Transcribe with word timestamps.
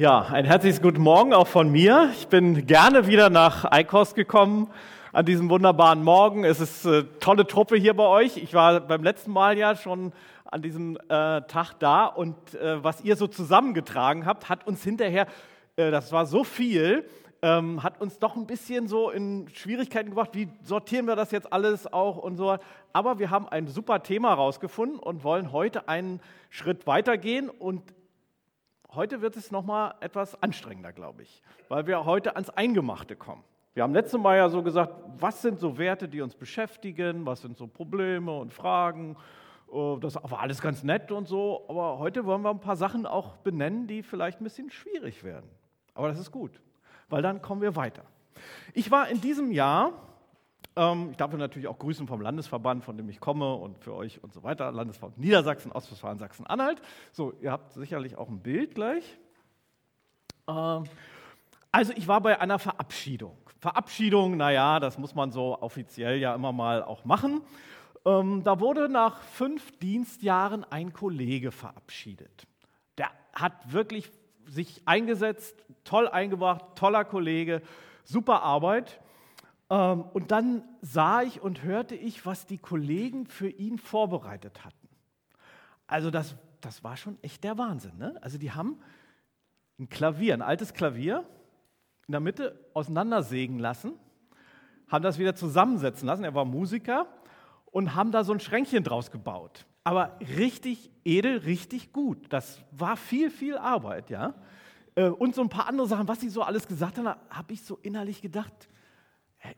Ja, 0.00 0.22
ein 0.22 0.46
herzliches 0.46 0.80
Guten 0.80 1.02
Morgen 1.02 1.34
auch 1.34 1.46
von 1.46 1.70
mir. 1.70 2.08
Ich 2.14 2.28
bin 2.28 2.66
gerne 2.66 3.06
wieder 3.06 3.28
nach 3.28 3.70
Eikos 3.70 4.14
gekommen 4.14 4.70
an 5.12 5.26
diesem 5.26 5.50
wunderbaren 5.50 6.02
Morgen. 6.02 6.42
Es 6.42 6.58
ist 6.58 6.86
eine 6.86 7.18
tolle 7.18 7.46
Truppe 7.46 7.76
hier 7.76 7.92
bei 7.92 8.06
euch. 8.06 8.38
Ich 8.38 8.54
war 8.54 8.80
beim 8.80 9.04
letzten 9.04 9.30
Mal 9.30 9.58
ja 9.58 9.76
schon 9.76 10.14
an 10.46 10.62
diesem 10.62 10.96
äh, 10.96 11.42
Tag 11.42 11.74
da 11.80 12.06
und 12.06 12.54
äh, 12.54 12.82
was 12.82 13.02
ihr 13.02 13.14
so 13.14 13.26
zusammengetragen 13.26 14.24
habt, 14.24 14.48
hat 14.48 14.66
uns 14.66 14.82
hinterher, 14.82 15.26
äh, 15.76 15.90
das 15.90 16.12
war 16.12 16.24
so 16.24 16.44
viel, 16.44 17.04
ähm, 17.42 17.82
hat 17.82 18.00
uns 18.00 18.18
doch 18.18 18.36
ein 18.36 18.46
bisschen 18.46 18.88
so 18.88 19.10
in 19.10 19.50
Schwierigkeiten 19.52 20.08
gebracht. 20.08 20.30
Wie 20.32 20.48
sortieren 20.62 21.08
wir 21.08 21.14
das 21.14 21.30
jetzt 21.30 21.52
alles 21.52 21.86
auch 21.92 22.16
und 22.16 22.38
so. 22.38 22.56
Aber 22.94 23.18
wir 23.18 23.28
haben 23.28 23.46
ein 23.50 23.68
super 23.68 24.02
Thema 24.02 24.32
rausgefunden 24.32 24.98
und 24.98 25.24
wollen 25.24 25.52
heute 25.52 25.90
einen 25.90 26.20
Schritt 26.48 26.86
weitergehen 26.86 27.50
und 27.50 27.82
heute 28.94 29.20
wird 29.20 29.36
es 29.36 29.50
nochmal 29.50 29.94
etwas 30.00 30.40
anstrengender, 30.42 30.92
glaube 30.92 31.22
ich, 31.22 31.42
weil 31.68 31.86
wir 31.86 32.04
heute 32.04 32.34
ans 32.36 32.50
Eingemachte 32.50 33.16
kommen. 33.16 33.44
Wir 33.74 33.84
haben 33.84 33.94
letztes 33.94 34.20
Mal 34.20 34.36
ja 34.36 34.48
so 34.48 34.62
gesagt, 34.62 34.94
was 35.18 35.42
sind 35.42 35.60
so 35.60 35.78
Werte, 35.78 36.08
die 36.08 36.20
uns 36.20 36.34
beschäftigen, 36.34 37.24
was 37.24 37.42
sind 37.42 37.56
so 37.56 37.66
Probleme 37.66 38.36
und 38.36 38.52
Fragen. 38.52 39.16
Oh, 39.68 39.98
das 40.00 40.16
war 40.16 40.40
alles 40.40 40.60
ganz 40.60 40.82
nett 40.82 41.12
und 41.12 41.28
so, 41.28 41.64
aber 41.68 41.98
heute 42.00 42.24
wollen 42.24 42.42
wir 42.42 42.50
ein 42.50 42.60
paar 42.60 42.74
Sachen 42.74 43.06
auch 43.06 43.36
benennen, 43.36 43.86
die 43.86 44.02
vielleicht 44.02 44.40
ein 44.40 44.44
bisschen 44.44 44.70
schwierig 44.70 45.22
werden. 45.22 45.48
Aber 45.94 46.08
das 46.08 46.18
ist 46.18 46.32
gut, 46.32 46.60
weil 47.08 47.22
dann 47.22 47.40
kommen 47.40 47.62
wir 47.62 47.76
weiter. 47.76 48.02
Ich 48.74 48.90
war 48.90 49.08
in 49.08 49.20
diesem 49.20 49.52
Jahr, 49.52 49.92
ich 51.10 51.16
darf 51.16 51.32
natürlich 51.32 51.68
auch 51.68 51.78
grüßen 51.78 52.06
vom 52.06 52.20
Landesverband, 52.20 52.84
von 52.84 52.96
dem 52.96 53.08
ich 53.10 53.20
komme 53.20 53.54
und 53.54 53.78
für 53.80 53.92
euch 53.92 54.22
und 54.22 54.32
so 54.32 54.42
weiter, 54.42 54.70
Landesverband 54.72 55.18
Niedersachsen, 55.18 55.72
Ostwestfalen, 55.72 56.18
Sachsen-Anhalt. 56.18 56.80
So, 57.12 57.34
ihr 57.40 57.50
habt 57.52 57.72
sicherlich 57.72 58.16
auch 58.16 58.28
ein 58.28 58.40
Bild 58.40 58.74
gleich. 58.74 59.18
Ähm, 60.48 60.84
also 61.72 61.92
ich 61.94 62.08
war 62.08 62.20
bei 62.20 62.40
einer 62.40 62.58
Verabschiedung. 62.58 63.36
Verabschiedung, 63.58 64.36
naja, 64.36 64.80
das 64.80 64.96
muss 64.96 65.14
man 65.14 65.32
so 65.32 65.60
offiziell 65.60 66.18
ja 66.18 66.34
immer 66.34 66.52
mal 66.52 66.82
auch 66.82 67.04
machen. 67.04 67.42
Ähm, 68.06 68.42
da 68.42 68.58
wurde 68.60 68.88
nach 68.88 69.20
fünf 69.22 69.78
Dienstjahren 69.78 70.64
ein 70.64 70.92
Kollege 70.92 71.52
verabschiedet. 71.52 72.46
Der 72.96 73.10
hat 73.34 73.72
wirklich 73.72 74.10
sich 74.46 74.82
eingesetzt, 74.86 75.62
toll 75.84 76.08
eingebracht, 76.08 76.64
toller 76.74 77.04
Kollege, 77.04 77.60
super 78.04 78.42
Arbeit. 78.42 79.00
Ähm, 79.70 80.02
und 80.12 80.30
dann 80.32 80.62
sah 80.82 81.22
ich 81.22 81.40
und 81.40 81.62
hörte 81.62 81.94
ich, 81.94 82.26
was 82.26 82.46
die 82.46 82.58
Kollegen 82.58 83.26
für 83.26 83.48
ihn 83.48 83.78
vorbereitet 83.78 84.64
hatten. 84.64 84.88
Also 85.86 86.10
das, 86.10 86.36
das 86.60 86.84
war 86.84 86.96
schon 86.96 87.18
echt 87.22 87.44
der 87.44 87.56
Wahnsinn. 87.56 87.96
Ne? 87.96 88.18
Also 88.20 88.36
die 88.36 88.52
haben 88.52 88.80
ein 89.78 89.88
Klavier, 89.88 90.34
ein 90.34 90.42
altes 90.42 90.74
Klavier, 90.74 91.24
in 92.06 92.12
der 92.12 92.20
Mitte 92.20 92.58
auseinandersägen 92.74 93.58
lassen, 93.60 93.92
haben 94.88 95.02
das 95.02 95.18
wieder 95.18 95.36
zusammensetzen 95.36 96.06
lassen. 96.06 96.24
Er 96.24 96.34
war 96.34 96.44
Musiker 96.44 97.06
und 97.66 97.94
haben 97.94 98.10
da 98.10 98.24
so 98.24 98.32
ein 98.32 98.40
Schränkchen 98.40 98.82
draus 98.82 99.12
gebaut. 99.12 99.64
Aber 99.84 100.18
richtig 100.36 100.90
edel, 101.04 101.38
richtig 101.38 101.92
gut. 101.92 102.26
Das 102.30 102.60
war 102.72 102.96
viel, 102.96 103.30
viel 103.30 103.56
Arbeit, 103.56 104.10
ja. 104.10 104.34
Äh, 104.96 105.08
und 105.08 105.34
so 105.36 105.42
ein 105.42 105.48
paar 105.48 105.68
andere 105.68 105.86
Sachen, 105.86 106.08
was 106.08 106.20
sie 106.20 106.28
so 106.28 106.42
alles 106.42 106.66
gesagt 106.66 106.98
haben, 106.98 107.06
habe 107.06 107.52
ich 107.52 107.62
so 107.62 107.78
innerlich 107.82 108.20
gedacht, 108.20 108.68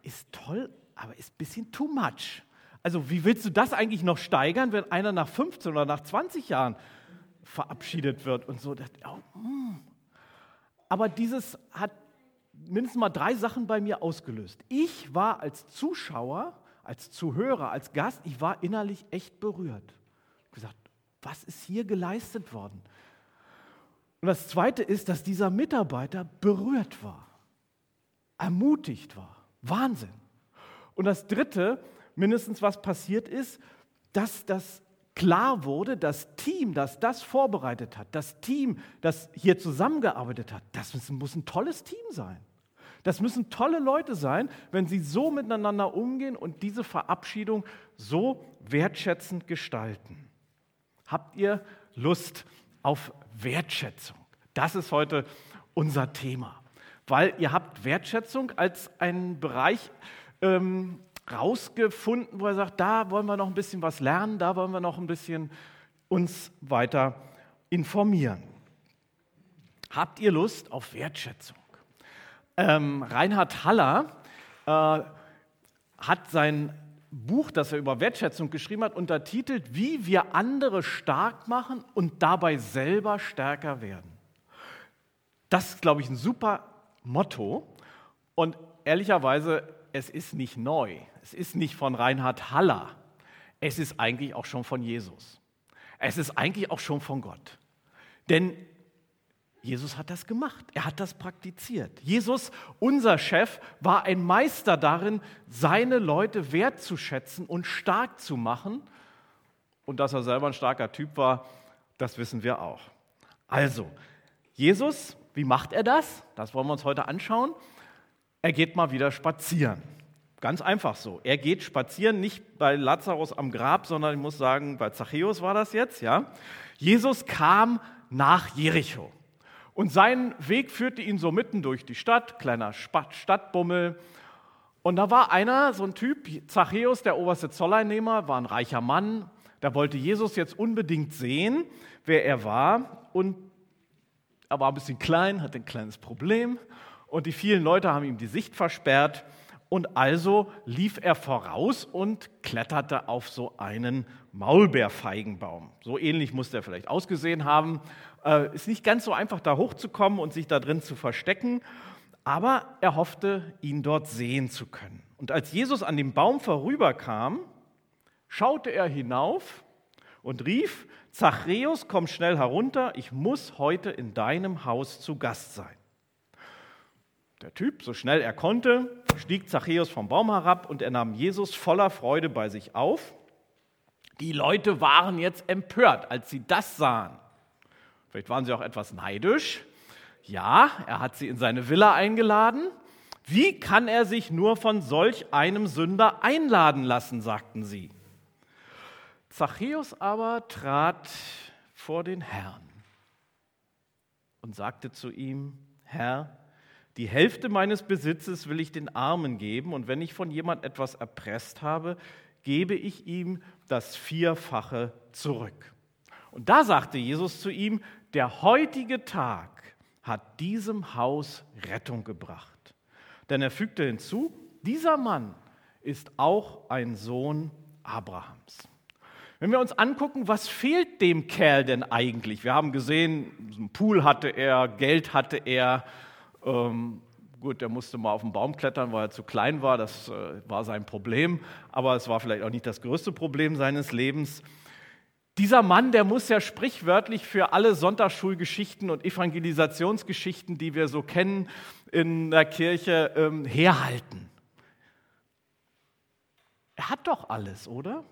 ist 0.02 0.30
toll, 0.32 0.70
aber 0.94 1.16
ist 1.18 1.32
ein 1.32 1.38
bisschen 1.38 1.72
too 1.72 1.88
much. 1.88 2.42
Also 2.82 3.10
wie 3.10 3.24
willst 3.24 3.44
du 3.44 3.50
das 3.50 3.72
eigentlich 3.72 4.02
noch 4.02 4.18
steigern, 4.18 4.72
wenn 4.72 4.90
einer 4.90 5.12
nach 5.12 5.28
15 5.28 5.72
oder 5.72 5.84
nach 5.84 6.00
20 6.00 6.48
Jahren 6.48 6.76
verabschiedet 7.42 8.24
wird 8.24 8.48
und 8.48 8.60
so. 8.60 8.74
Oh, 9.04 9.38
mm. 9.38 9.80
Aber 10.88 11.08
dieses 11.08 11.58
hat 11.70 11.90
mindestens 12.52 13.00
mal 13.00 13.08
drei 13.08 13.34
Sachen 13.34 13.66
bei 13.66 13.80
mir 13.80 14.02
ausgelöst. 14.02 14.62
Ich 14.68 15.14
war 15.14 15.40
als 15.40 15.68
Zuschauer, 15.68 16.58
als 16.82 17.10
Zuhörer, 17.10 17.70
als 17.70 17.92
Gast, 17.92 18.20
ich 18.24 18.40
war 18.40 18.62
innerlich 18.62 19.04
echt 19.10 19.40
berührt. 19.40 19.84
Ich 19.84 20.46
habe 20.46 20.54
gesagt, 20.54 20.76
was 21.22 21.44
ist 21.44 21.62
hier 21.64 21.84
geleistet 21.84 22.52
worden? 22.52 22.82
Und 24.20 24.28
das 24.28 24.48
Zweite 24.48 24.82
ist, 24.82 25.08
dass 25.08 25.22
dieser 25.22 25.50
Mitarbeiter 25.50 26.24
berührt 26.40 27.02
war, 27.02 27.26
ermutigt 28.38 29.16
war. 29.16 29.36
Wahnsinn. 29.62 30.12
Und 30.94 31.06
das 31.06 31.26
Dritte, 31.26 31.82
mindestens 32.16 32.60
was 32.60 32.82
passiert 32.82 33.28
ist, 33.28 33.60
dass 34.12 34.44
das 34.44 34.82
klar 35.14 35.64
wurde, 35.64 35.96
das 35.96 36.34
Team, 36.36 36.74
das 36.74 37.00
das 37.00 37.22
vorbereitet 37.22 37.96
hat, 37.96 38.08
das 38.12 38.40
Team, 38.40 38.78
das 39.00 39.30
hier 39.34 39.58
zusammengearbeitet 39.58 40.52
hat, 40.52 40.62
das 40.72 40.94
muss 41.10 41.34
ein 41.34 41.44
tolles 41.44 41.84
Team 41.84 42.04
sein. 42.10 42.38
Das 43.02 43.20
müssen 43.20 43.50
tolle 43.50 43.80
Leute 43.80 44.14
sein, 44.14 44.48
wenn 44.70 44.86
sie 44.86 45.00
so 45.00 45.30
miteinander 45.30 45.94
umgehen 45.94 46.36
und 46.36 46.62
diese 46.62 46.84
Verabschiedung 46.84 47.64
so 47.96 48.44
wertschätzend 48.60 49.48
gestalten. 49.48 50.28
Habt 51.06 51.36
ihr 51.36 51.64
Lust 51.94 52.44
auf 52.82 53.12
Wertschätzung? 53.34 54.16
Das 54.54 54.76
ist 54.76 54.92
heute 54.92 55.24
unser 55.74 56.12
Thema 56.12 56.61
weil 57.06 57.34
ihr 57.38 57.52
habt 57.52 57.84
Wertschätzung 57.84 58.52
als 58.56 58.90
einen 59.00 59.40
Bereich 59.40 59.90
ähm, 60.40 61.00
rausgefunden, 61.30 62.40
wo 62.40 62.46
er 62.46 62.54
sagt, 62.54 62.80
da 62.80 63.10
wollen 63.10 63.26
wir 63.26 63.36
noch 63.36 63.46
ein 63.46 63.54
bisschen 63.54 63.82
was 63.82 64.00
lernen, 64.00 64.38
da 64.38 64.56
wollen 64.56 64.72
wir 64.72 64.80
noch 64.80 64.98
ein 64.98 65.06
bisschen 65.06 65.50
uns 66.08 66.52
weiter 66.60 67.14
informieren. 67.70 68.42
Habt 69.90 70.20
ihr 70.20 70.32
Lust 70.32 70.72
auf 70.72 70.94
Wertschätzung? 70.94 71.56
Ähm, 72.56 73.02
Reinhard 73.02 73.64
Haller 73.64 74.06
äh, 74.66 75.00
hat 75.98 76.30
sein 76.30 76.74
Buch, 77.10 77.50
das 77.50 77.72
er 77.72 77.78
über 77.78 78.00
Wertschätzung 78.00 78.50
geschrieben 78.50 78.84
hat, 78.84 78.94
untertitelt, 78.94 79.74
wie 79.74 80.06
wir 80.06 80.34
andere 80.34 80.82
stark 80.82 81.46
machen 81.46 81.84
und 81.94 82.22
dabei 82.22 82.56
selber 82.56 83.18
stärker 83.18 83.82
werden. 83.82 84.10
Das 85.50 85.74
ist, 85.74 85.82
glaube 85.82 86.00
ich, 86.00 86.08
ein 86.08 86.16
super 86.16 86.71
Motto. 87.04 87.66
Und 88.34 88.56
ehrlicherweise, 88.84 89.68
es 89.92 90.10
ist 90.10 90.34
nicht 90.34 90.56
neu. 90.56 90.96
Es 91.22 91.34
ist 91.34 91.56
nicht 91.56 91.74
von 91.76 91.94
Reinhard 91.94 92.50
Haller. 92.50 92.90
Es 93.60 93.78
ist 93.78 94.00
eigentlich 94.00 94.34
auch 94.34 94.44
schon 94.44 94.64
von 94.64 94.82
Jesus. 94.82 95.40
Es 95.98 96.18
ist 96.18 96.36
eigentlich 96.36 96.70
auch 96.70 96.80
schon 96.80 97.00
von 97.00 97.20
Gott. 97.20 97.58
Denn 98.28 98.56
Jesus 99.62 99.96
hat 99.96 100.10
das 100.10 100.26
gemacht. 100.26 100.64
Er 100.74 100.84
hat 100.84 100.98
das 100.98 101.14
praktiziert. 101.14 102.00
Jesus, 102.00 102.50
unser 102.80 103.16
Chef, 103.16 103.60
war 103.80 104.04
ein 104.04 104.22
Meister 104.22 104.76
darin, 104.76 105.20
seine 105.48 105.98
Leute 105.98 106.50
wertzuschätzen 106.50 107.46
und 107.46 107.64
stark 107.64 108.20
zu 108.20 108.36
machen. 108.36 108.82
Und 109.84 110.00
dass 110.00 110.12
er 110.12 110.22
selber 110.24 110.48
ein 110.48 110.52
starker 110.52 110.90
Typ 110.90 111.16
war, 111.16 111.46
das 111.98 112.18
wissen 112.18 112.42
wir 112.42 112.60
auch. 112.60 112.80
Also, 113.46 113.88
Jesus 114.54 115.16
wie 115.34 115.44
macht 115.44 115.72
er 115.72 115.82
das? 115.82 116.22
Das 116.34 116.54
wollen 116.54 116.66
wir 116.66 116.72
uns 116.72 116.84
heute 116.84 117.08
anschauen. 117.08 117.54
Er 118.42 118.52
geht 118.52 118.76
mal 118.76 118.90
wieder 118.90 119.10
spazieren. 119.10 119.82
Ganz 120.40 120.60
einfach 120.60 120.96
so. 120.96 121.20
Er 121.22 121.38
geht 121.38 121.62
spazieren, 121.62 122.18
nicht 122.20 122.58
bei 122.58 122.74
Lazarus 122.74 123.32
am 123.32 123.52
Grab, 123.52 123.86
sondern 123.86 124.14
ich 124.14 124.20
muss 124.20 124.36
sagen, 124.36 124.76
bei 124.76 124.90
Zachäus 124.90 125.40
war 125.40 125.54
das 125.54 125.72
jetzt, 125.72 126.02
ja. 126.02 126.32
Jesus 126.78 127.26
kam 127.26 127.80
nach 128.10 128.56
Jericho. 128.56 129.12
Und 129.74 129.92
sein 129.92 130.34
Weg 130.38 130.70
führte 130.70 131.00
ihn 131.00 131.18
so 131.18 131.30
mitten 131.30 131.62
durch 131.62 131.84
die 131.84 131.94
Stadt, 131.94 132.40
kleiner 132.40 132.72
Stadtbummel. 132.72 133.98
Und 134.82 134.96
da 134.96 135.10
war 135.10 135.30
einer, 135.30 135.72
so 135.72 135.84
ein 135.84 135.94
Typ, 135.94 136.28
Zachäus, 136.50 137.02
der 137.02 137.16
oberste 137.16 137.48
Zolleinnehmer, 137.48 138.26
war 138.26 138.40
ein 138.40 138.46
reicher 138.46 138.80
Mann. 138.80 139.30
Der 139.62 139.76
wollte 139.76 139.96
Jesus 139.96 140.34
jetzt 140.34 140.58
unbedingt 140.58 141.14
sehen, 141.14 141.64
wer 142.04 142.24
er 142.24 142.42
war. 142.42 143.08
Und 143.12 143.36
er 144.52 144.60
war 144.60 144.70
ein 144.70 144.74
bisschen 144.74 144.98
klein, 144.98 145.40
hatte 145.40 145.58
ein 145.58 145.64
kleines 145.64 145.96
Problem 145.96 146.58
und 147.06 147.24
die 147.24 147.32
vielen 147.32 147.62
Leute 147.62 147.90
haben 147.90 148.04
ihm 148.04 148.18
die 148.18 148.26
Sicht 148.26 148.54
versperrt. 148.54 149.24
Und 149.70 149.96
also 149.96 150.52
lief 150.66 150.98
er 151.00 151.14
voraus 151.14 151.86
und 151.86 152.28
kletterte 152.42 153.08
auf 153.08 153.30
so 153.30 153.54
einen 153.56 154.06
Maulbeerfeigenbaum. 154.32 155.70
So 155.80 155.98
ähnlich 155.98 156.34
muss 156.34 156.50
der 156.50 156.62
vielleicht 156.62 156.88
ausgesehen 156.88 157.46
haben. 157.46 157.80
Äh, 158.22 158.54
ist 158.54 158.68
nicht 158.68 158.84
ganz 158.84 159.06
so 159.06 159.14
einfach, 159.14 159.40
da 159.40 159.56
hochzukommen 159.56 160.18
und 160.18 160.34
sich 160.34 160.46
da 160.46 160.60
drin 160.60 160.82
zu 160.82 160.94
verstecken, 160.94 161.62
aber 162.24 162.76
er 162.82 162.94
hoffte, 162.94 163.54
ihn 163.62 163.82
dort 163.82 164.06
sehen 164.06 164.50
zu 164.50 164.66
können. 164.66 165.02
Und 165.16 165.32
als 165.32 165.50
Jesus 165.52 165.82
an 165.82 165.96
dem 165.96 166.12
Baum 166.12 166.40
vorüberkam, 166.40 167.40
schaute 168.28 168.68
er 168.68 168.86
hinauf 168.86 169.64
und 170.22 170.46
rief, 170.46 170.86
Zachäus, 171.10 171.88
komm 171.88 172.06
schnell 172.06 172.36
herunter, 172.36 172.92
ich 172.96 173.12
muss 173.12 173.58
heute 173.58 173.90
in 173.90 174.14
deinem 174.14 174.64
Haus 174.64 175.00
zu 175.00 175.16
Gast 175.16 175.54
sein. 175.54 175.76
Der 177.42 177.52
Typ, 177.54 177.82
so 177.82 177.92
schnell 177.92 178.20
er 178.20 178.32
konnte, 178.32 179.04
stieg 179.18 179.50
Zachäus 179.50 179.88
vom 179.88 180.08
Baum 180.08 180.30
herab 180.30 180.70
und 180.70 180.80
er 180.80 180.90
nahm 180.90 181.12
Jesus 181.12 181.54
voller 181.54 181.90
Freude 181.90 182.28
bei 182.28 182.48
sich 182.48 182.74
auf. 182.74 183.14
Die 184.20 184.32
Leute 184.32 184.80
waren 184.80 185.18
jetzt 185.18 185.48
empört, 185.48 186.10
als 186.10 186.30
sie 186.30 186.46
das 186.46 186.76
sahen. 186.76 187.18
Vielleicht 188.08 188.28
waren 188.28 188.44
sie 188.44 188.52
auch 188.52 188.60
etwas 188.60 188.92
neidisch. 188.92 189.64
Ja, 190.22 190.70
er 190.86 191.00
hat 191.00 191.16
sie 191.16 191.26
in 191.26 191.36
seine 191.36 191.68
Villa 191.68 191.94
eingeladen. 191.94 192.70
Wie 193.24 193.58
kann 193.58 193.88
er 193.88 194.04
sich 194.04 194.30
nur 194.30 194.56
von 194.56 194.80
solch 194.80 195.32
einem 195.32 195.66
Sünder 195.66 196.22
einladen 196.22 196.84
lassen, 196.84 197.20
sagten 197.20 197.64
sie. 197.64 197.90
Zachäus 199.32 199.98
aber 199.98 200.46
trat 200.46 201.08
vor 201.72 202.04
den 202.04 202.20
Herrn 202.20 202.68
und 204.42 204.54
sagte 204.54 204.92
zu 204.92 205.10
ihm, 205.10 205.56
Herr, 205.84 206.36
die 206.98 207.08
Hälfte 207.08 207.48
meines 207.48 207.82
Besitzes 207.82 208.46
will 208.46 208.60
ich 208.60 208.72
den 208.72 208.94
Armen 208.94 209.38
geben, 209.38 209.72
und 209.72 209.88
wenn 209.88 210.02
ich 210.02 210.12
von 210.12 210.30
jemand 210.30 210.64
etwas 210.64 210.94
erpresst 210.94 211.62
habe, 211.62 211.96
gebe 212.42 212.74
ich 212.74 213.06
ihm 213.06 213.42
das 213.68 213.96
Vierfache 213.96 214.92
zurück. 215.12 215.72
Und 216.30 216.50
da 216.50 216.62
sagte 216.62 216.98
Jesus 216.98 217.40
zu 217.40 217.48
ihm, 217.48 217.80
der 218.12 218.42
heutige 218.42 219.06
Tag 219.06 219.74
hat 220.02 220.40
diesem 220.40 220.94
Haus 220.94 221.42
Rettung 221.64 222.04
gebracht. 222.04 222.74
Denn 223.30 223.40
er 223.40 223.50
fügte 223.50 223.84
hinzu, 223.86 224.30
dieser 224.60 224.98
Mann 224.98 225.34
ist 225.80 226.12
auch 226.18 226.68
ein 226.68 226.96
Sohn 226.96 227.50
Abrahams. 227.82 228.68
Wenn 229.42 229.50
wir 229.50 229.58
uns 229.58 229.72
angucken, 229.72 230.28
was 230.28 230.46
fehlt 230.46 231.00
dem 231.00 231.26
Kerl 231.26 231.64
denn 231.64 231.82
eigentlich? 231.82 232.44
Wir 232.44 232.54
haben 232.54 232.70
gesehen, 232.70 233.32
einen 233.56 233.70
Pool 233.70 234.04
hatte 234.04 234.28
er, 234.28 234.68
Geld 234.68 235.14
hatte 235.14 235.36
er. 235.36 235.84
Ähm, 236.44 237.02
gut, 237.40 237.60
der 237.60 237.68
musste 237.68 237.98
mal 237.98 238.12
auf 238.12 238.20
den 238.20 238.30
Baum 238.30 238.56
klettern, 238.56 238.92
weil 238.92 239.06
er 239.06 239.10
zu 239.10 239.24
klein 239.24 239.60
war. 239.60 239.78
Das 239.78 240.08
äh, 240.08 240.12
war 240.46 240.62
sein 240.62 240.86
Problem. 240.86 241.40
Aber 241.72 241.96
es 241.96 242.06
war 242.06 242.20
vielleicht 242.20 242.44
auch 242.44 242.50
nicht 242.50 242.66
das 242.66 242.82
größte 242.82 243.10
Problem 243.10 243.56
seines 243.56 243.90
Lebens. 243.90 244.44
Dieser 245.38 245.64
Mann, 245.64 245.90
der 245.90 246.04
muss 246.04 246.28
ja 246.28 246.40
sprichwörtlich 246.40 247.26
für 247.26 247.52
alle 247.52 247.74
Sonntagsschulgeschichten 247.74 248.90
und 248.90 249.04
Evangelisationsgeschichten, 249.04 250.56
die 250.56 250.76
wir 250.76 250.86
so 250.86 251.02
kennen 251.02 251.48
in 251.90 252.30
der 252.30 252.44
Kirche, 252.44 253.10
ähm, 253.16 253.44
herhalten. 253.44 254.30
Er 256.76 256.90
hat 256.90 257.08
doch 257.08 257.28
alles, 257.28 257.66
oder? 257.66 258.04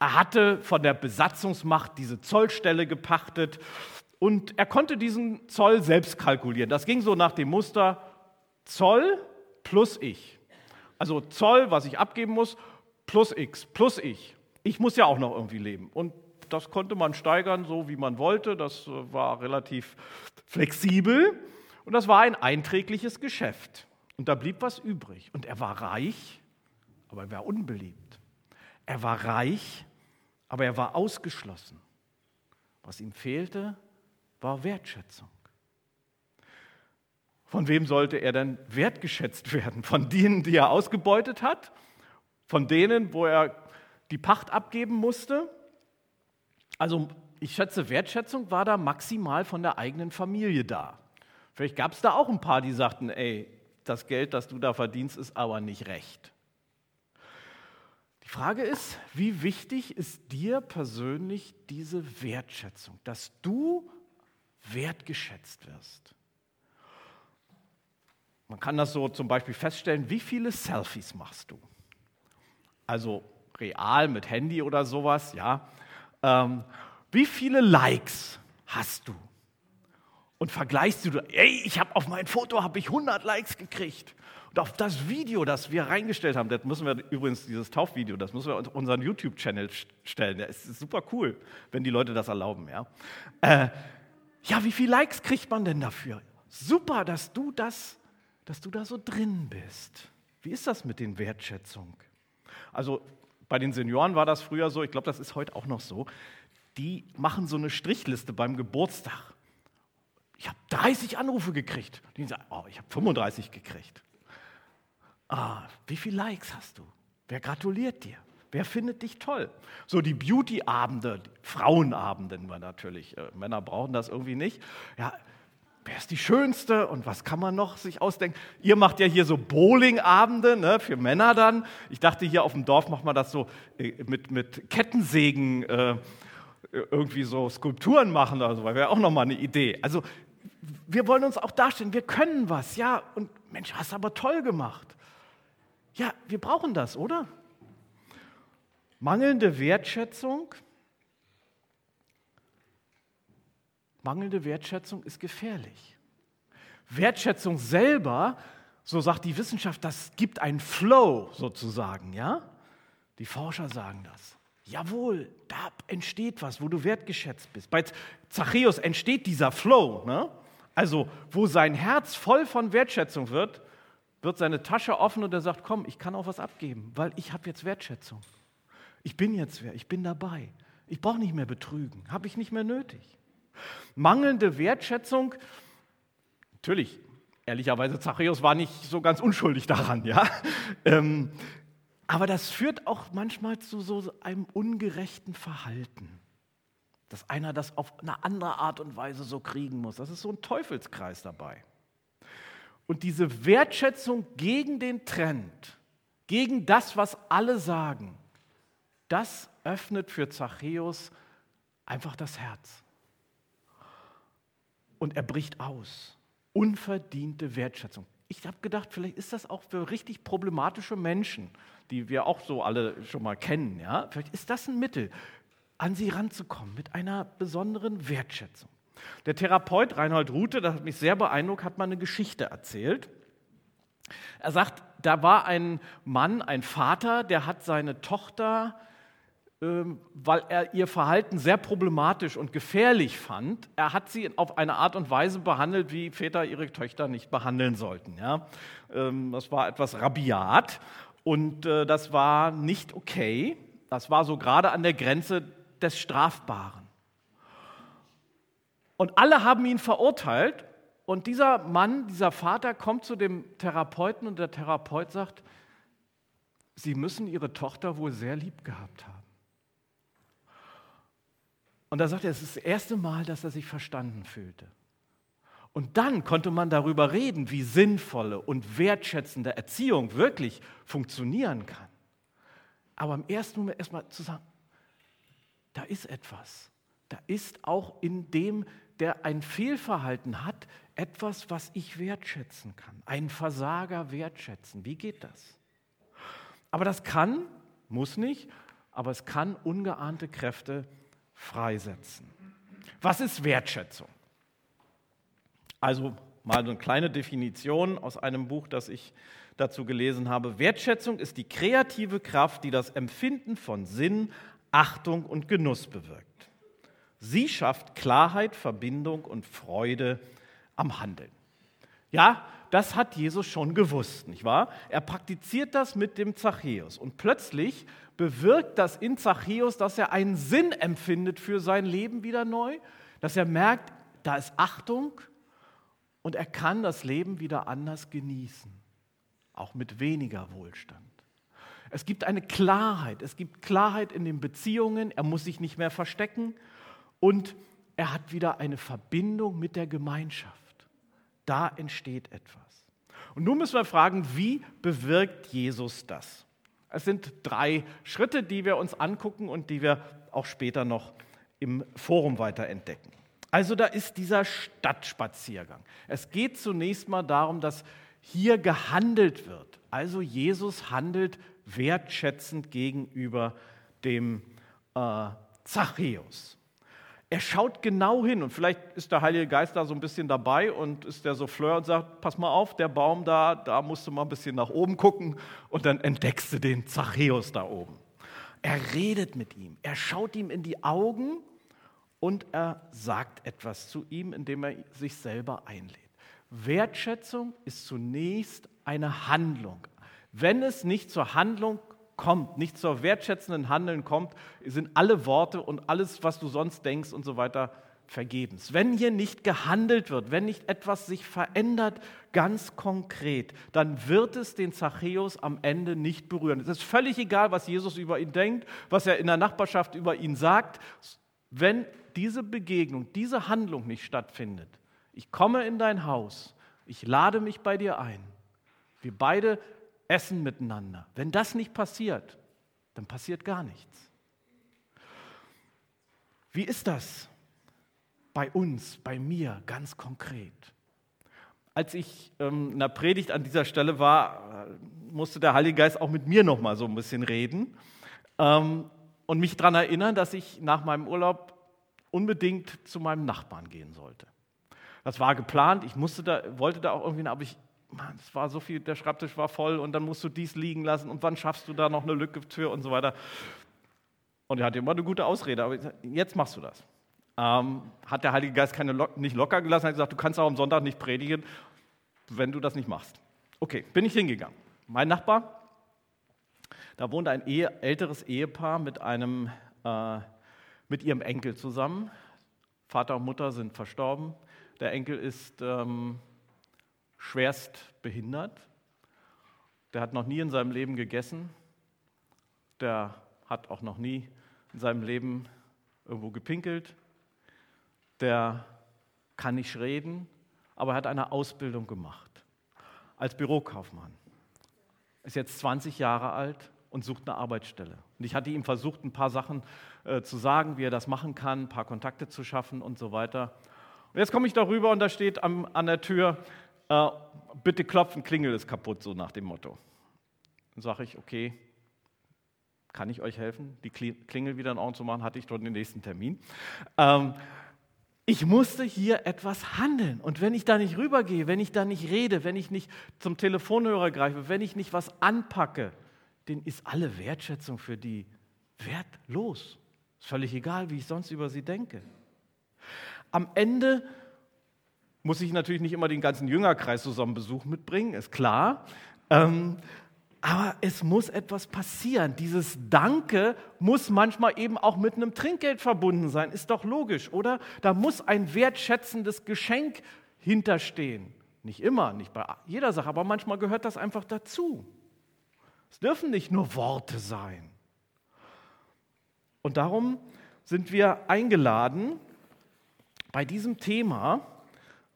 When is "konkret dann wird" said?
412.74-414.36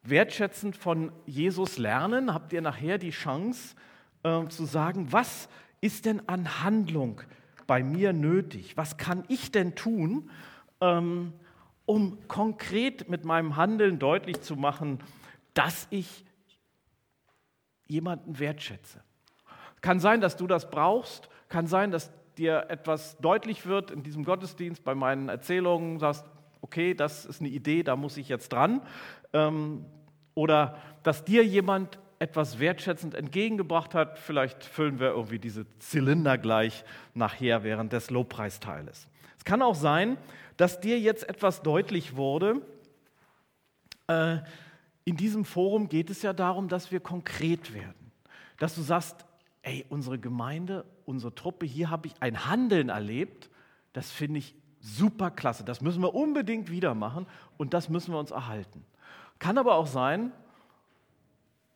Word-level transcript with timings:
wertschätzend 0.03 0.77
von 0.77 1.13
Jesus 1.27 1.79
lernen, 1.79 2.35
habt 2.35 2.53
ihr 2.53 2.61
nachher 2.61 2.99
die 2.99 3.11
Chance, 3.11 3.77
äh, 4.23 4.47
zu 4.49 4.65
sagen, 4.65 5.13
was 5.13 5.49
ist 5.81 6.07
denn 6.07 6.29
an 6.29 6.63
Handlung 6.63 7.21
bei 7.67 7.83
mir 7.83 8.13
nötig? 8.13 8.77
Was 8.77 8.97
kann 8.97 9.25
ich 9.29 9.51
denn 9.53 9.75
tun, 9.75 10.31
ähm, 10.81 11.33
um 11.87 12.27
konkret 12.29 13.09
mit 13.09 13.25
meinem 13.25 13.57
Handeln 13.57 13.99
deutlich 13.99 14.41
zu 14.43 14.57
machen, 14.57 15.01
dass 15.55 15.87
ich 15.91 16.25
jemanden 17.87 18.39
wertschätze? 18.39 19.03
Kann 19.81 20.01
sein, 20.01 20.21
dass 20.21 20.37
du 20.37 20.47
das 20.47 20.71
brauchst, 20.71 21.29
kann 21.49 21.67
sein, 21.67 21.91
dass 21.91 22.13
dir 22.39 22.67
etwas 22.69 23.19
deutlich 23.19 23.67
wird 23.67 23.91
in 23.91 24.03
diesem 24.03 24.25
Gottesdienst, 24.25 24.85
bei 24.85 24.95
meinen 24.95 25.29
Erzählungen, 25.29 25.99
sagst, 25.99 26.25
okay, 26.61 26.95
das 26.95 27.27
ist 27.27 27.41
eine 27.41 27.51
Idee, 27.51 27.83
da 27.83 27.97
muss 27.97 28.17
ich 28.17 28.29
jetzt 28.29 28.53
dran. 28.53 28.81
Ähm, 29.33 29.85
oder 30.35 30.79
dass 31.03 31.25
dir 31.25 31.45
jemand 31.45 31.99
etwas 32.23 32.61
wertschätzend 32.61 33.17
entgegengebracht 33.17 33.95
hat. 33.95 34.17
Vielleicht 34.17 34.65
füllen 34.65 35.01
wir 35.01 35.09
irgendwie 35.09 35.41
diese 35.41 35.67
Zylinder 35.81 36.39
gleich 36.39 36.85
nachher 37.15 37.65
während 37.65 37.93
des 37.93 38.11
Lobpreisteiles. 38.11 39.09
Es 39.37 39.45
kann 39.45 39.61
auch 39.61 39.75
sein, 39.75 40.17
dass 40.57 40.81
dir 40.81 41.01
jetzt 41.01 41.29
etwas 41.29 41.63
deutlich 41.63 42.15
wurde. 42.15 42.63
Äh, 44.07 44.39
in 45.05 45.17
diesem 45.17 45.45
Forum 45.45 45.89
geht 45.89 46.11
es 46.11 46.23
ja 46.23 46.33
darum, 46.33 46.69
dass 46.69 46.93
wir 46.93 47.01
konkret 47.01 47.75
werden. 47.75 48.13
Dass 48.59 48.77
du 48.77 48.83
sagst, 48.83 49.25
ey, 49.63 49.85
unsere 49.89 50.21
Gemeinde, 50.21 50.85
unsere 51.05 51.35
Truppe, 51.35 51.67
hier 51.67 51.91
habe 51.91 52.07
ich 52.07 52.15
ein 52.21 52.47
Handeln 52.47 52.89
erlebt, 52.89 53.51
das 53.95 54.13
finde 54.13 54.39
ich 54.39 54.55
super 54.79 55.33
klasse. 55.33 55.65
Das 55.65 55.81
müssen 55.81 56.03
wir 56.03 56.15
unbedingt 56.15 56.71
wieder 56.71 56.95
machen 56.95 57.27
und 57.59 57.75
das 57.75 57.89
müssen 57.89 58.13
wir 58.13 58.21
uns 58.21 58.31
erhalten. 58.31 58.85
Kann 59.43 59.59
aber 59.59 59.75
auch 59.75 59.89
sein, 59.89 60.31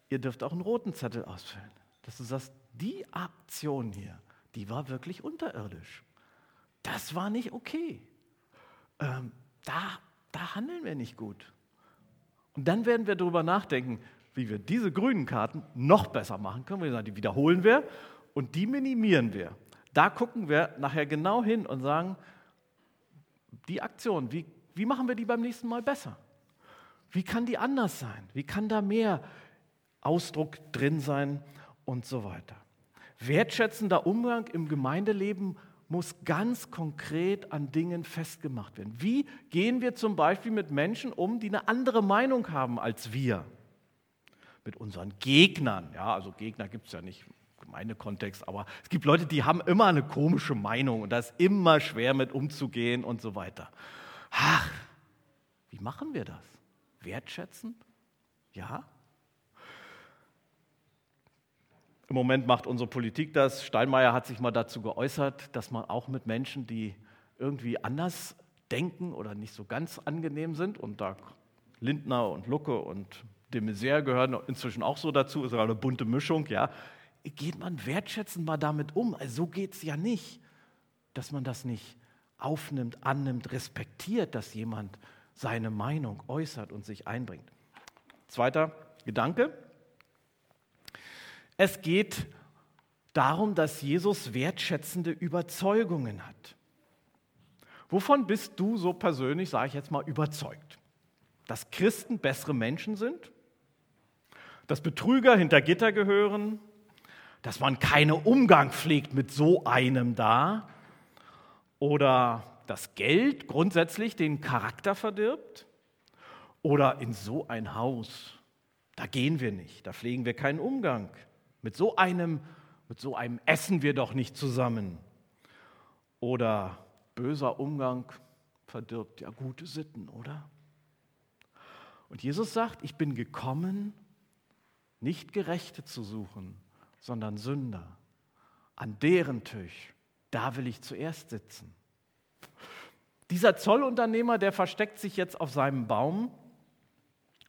ihr 0.09 0.21
dürft 0.21 0.45
auch 0.45 0.53
einen 0.53 0.61
roten 0.61 0.95
Zettel 0.95 1.25
ausfüllen, 1.25 1.69
dass 2.03 2.17
du 2.17 2.23
sagst, 2.23 2.53
die 2.75 3.05
Aktion 3.13 3.91
hier, 3.91 4.21
die 4.55 4.71
war 4.71 4.89
wirklich 4.89 5.25
unterirdisch. 5.25 6.05
Das 6.85 7.17
war 7.17 7.29
nicht 7.29 7.51
okay. 7.51 8.01
Ähm, 9.01 9.33
da, 9.65 9.99
da 10.31 10.55
handeln 10.55 10.85
wir 10.85 10.95
nicht 10.95 11.17
gut. 11.17 11.53
Und 12.55 12.69
dann 12.69 12.87
werden 12.87 13.09
wir 13.09 13.17
darüber 13.17 13.43
nachdenken, 13.43 13.99
wie 14.35 14.49
wir 14.49 14.61
diese 14.61 14.93
grünen 14.93 15.27
Karten 15.27 15.65
noch 15.75 16.07
besser 16.07 16.39
machen 16.39 16.65
können. 16.67 16.85
Wir 16.85 16.93
sagen, 16.93 17.07
die 17.07 17.17
wiederholen 17.17 17.65
wir 17.65 17.83
und 18.33 18.55
die 18.55 18.69
minimieren 18.69 19.35
wir. 19.35 19.57
Da 19.93 20.09
gucken 20.09 20.49
wir 20.49 20.77
nachher 20.79 21.05
genau 21.05 21.43
hin 21.43 21.67
und 21.67 21.81
sagen, 21.81 22.17
die 23.67 23.83
Aktion, 23.83 24.31
wie, 24.31 24.47
wie 24.77 24.87
machen 24.87 25.09
wir 25.09 25.17
die 25.17 25.25
beim 25.25 25.41
nächsten 25.41 25.67
Mal 25.67 25.83
besser? 25.83 26.17
Wie 27.11 27.23
kann 27.23 27.47
die 27.47 27.59
anders 27.59 27.99
sein? 27.99 28.29
Wie 28.33 28.45
kann 28.45 28.69
da 28.69 28.83
mehr 28.83 29.23
Ausdruck 30.07 30.59
drin 30.73 31.01
sein 31.01 31.43
und 31.85 32.07
so 32.07 32.25
weiter. 32.25 32.57
Wertschätzender 33.19 34.07
Umgang 34.07 34.47
im 34.49 34.69
Gemeindeleben 34.69 35.57
muss 35.89 36.15
ganz 36.25 36.71
konkret 36.71 37.53
an 37.53 37.71
Dingen 37.73 38.05
festgemacht 38.05 38.79
werden. 38.79 38.95
Wie 38.99 39.27
gehen 39.51 39.81
wir 39.81 39.95
zum 39.95 40.17
Beispiel 40.17 40.53
mit 40.53 40.71
Menschen 40.71 41.13
um, 41.13 41.39
die 41.39 41.49
eine 41.49 41.69
andere 41.69 42.03
Meinung 42.03 42.51
haben 42.51 42.79
als 42.79 43.13
wir? 43.13 43.45
Mit 44.65 44.77
unseren 44.77 45.13
Gegnern. 45.21 45.91
Ja, 45.95 46.15
also 46.15 46.33
Gegner 46.33 46.69
gibt 46.69 46.87
es 46.87 46.93
ja 46.93 47.01
nicht 47.01 47.25
im 47.27 47.67
Gemeindekontext, 47.67 48.47
aber 48.49 48.67
es 48.83 48.89
gibt 48.89 49.05
Leute, 49.05 49.27
die 49.27 49.45
haben 49.45 49.61
immer 49.61 49.87
eine 49.87 50.03
komische 50.03 50.55
Meinung 50.55 51.03
und 51.03 51.11
da 51.11 51.19
ist 51.19 51.35
immer 51.39 51.81
schwer 51.81 52.15
mit 52.15 52.33
umzugehen 52.33 53.05
und 53.05 53.21
so 53.21 53.35
weiter. 53.35 53.71
Ach, 54.31 54.69
wie 55.71 55.79
machen 55.79 56.15
wir 56.15 56.25
das? 56.25 56.56
Wertschätzend? 57.07 57.77
Ja, 58.53 58.85
Im 62.09 62.15
Moment 62.15 62.47
macht 62.47 62.67
unsere 62.69 62.89
Politik 62.89 63.33
das. 63.33 63.65
Steinmeier 63.65 64.13
hat 64.13 64.27
sich 64.27 64.39
mal 64.39 64.53
dazu 64.53 64.81
geäußert, 64.81 65.55
dass 65.57 65.73
man 65.73 65.85
auch 65.87 66.07
mit 66.07 66.27
Menschen, 66.27 66.67
die 66.67 66.95
irgendwie 67.39 67.83
anders 67.83 68.37
denken 68.71 69.13
oder 69.13 69.35
nicht 69.35 69.53
so 69.53 69.65
ganz 69.65 70.01
angenehm 70.05 70.55
sind, 70.55 70.79
und 70.79 71.01
da 71.01 71.17
Lindner 71.81 72.31
und 72.31 72.47
Lucke 72.47 72.79
und 72.79 73.25
de 73.53 73.61
Maizière 73.61 74.03
gehören 74.03 74.37
inzwischen 74.47 74.83
auch 74.83 74.97
so 74.97 75.11
dazu, 75.11 75.45
ist 75.45 75.53
eine 75.53 75.75
bunte 75.75 76.05
Mischung, 76.05 76.47
ja, 76.47 76.71
geht 77.25 77.59
man 77.59 77.85
wertschätzend 77.85 78.47
mal 78.47 78.57
damit 78.57 78.95
um. 78.95 79.15
Also 79.15 79.45
so 79.45 79.47
geht 79.49 79.75
es 79.75 79.83
ja 79.83 79.97
nicht, 79.97 80.41
dass 81.13 81.33
man 81.33 81.43
das 81.43 81.65
nicht 81.65 81.99
aufnimmt, 82.39 83.03
annimmt, 83.05 83.51
respektiert, 83.51 84.37
dass 84.37 84.55
jemand 84.55 84.97
seine 85.37 85.71
Meinung 85.71 86.23
äußert 86.27 86.73
und 86.73 86.85
sich 86.85 87.07
einbringt. 87.07 87.53
Zweiter 88.27 88.73
Gedanke, 89.05 89.57
es 91.59 91.83
geht 91.83 92.27
darum, 93.13 93.55
dass 93.55 93.83
Jesus 93.83 94.35
wertschätzende 94.35 95.11
Überzeugungen 95.11 96.27
hat. 96.27 96.57
Wovon 97.89 98.27
bist 98.27 98.59
du 98.59 98.77
so 98.77 98.93
persönlich, 98.93 99.51
sage 99.51 99.69
ich 99.69 99.75
jetzt 99.75 99.91
mal, 99.91 100.03
überzeugt? 100.09 100.79
Dass 101.47 101.71
Christen 101.71 102.19
bessere 102.19 102.55
Menschen 102.55 102.97
sind? 102.97 103.31
Dass 104.67 104.81
Betrüger 104.81 105.37
hinter 105.37 105.61
Gitter 105.61 105.93
gehören? 105.93 106.59
Dass 107.43 107.61
man 107.61 107.79
keinen 107.79 108.11
Umgang 108.11 108.73
pflegt 108.73 109.15
mit 109.15 109.31
so 109.31 109.65
einem 109.65 110.15
da? 110.15 110.69
Oder 111.79 112.56
dass 112.67 112.95
Geld 112.95 113.47
grundsätzlich 113.47 114.17
den 114.17 114.41
Charakter 114.41 114.95
verdirbt? 114.95 115.67
Oder 116.63 117.01
in 117.01 117.13
so 117.13 117.47
ein 117.49 117.75
Haus, 117.75 118.35
da 118.97 119.07
gehen 119.07 119.41
wir 119.41 119.53
nicht, 119.53 119.87
da 119.87 119.93
pflegen 119.93 120.25
wir 120.25 120.35
keinen 120.35 120.59
Umgang. 120.59 121.11
Mit 121.63 121.77
so 121.77 121.97
einem, 121.97 122.41
mit 122.89 123.01
so 123.01 123.15
einem 123.15 123.41
essen 123.47 123.83
wir 123.83 123.95
doch 123.95 124.15
nicht 124.15 124.37
zusammen. 124.37 124.99
Oder 126.19 126.79
böser 127.15 127.61
Umgang 127.61 128.05
verdirbt 128.67 129.21
ja 129.21 129.31
gute 129.31 129.67
Sitten, 129.67 130.09
oder? 130.09 130.49
Und 132.09 132.23
Jesus 132.23 132.53
sagt, 132.53 132.83
ich 132.83 132.97
bin 132.97 133.15
gekommen, 133.15 133.93
nicht 135.01 135.33
Gerechte 135.33 135.85
zu 135.85 136.03
suchen, 136.03 136.57
sondern 137.01 137.37
Sünder. 137.37 137.97
An 138.75 138.99
deren 139.01 139.45
Tisch, 139.45 139.95
da 140.31 140.57
will 140.57 140.67
ich 140.67 140.83
zuerst 140.83 141.31
sitzen. 141.31 141.75
Dieser 143.31 143.57
Zollunternehmer, 143.57 144.39
der 144.39 144.53
versteckt 144.53 144.99
sich 144.99 145.17
jetzt 145.17 145.41
auf 145.41 145.51
seinem 145.51 145.87
Baum 145.87 146.31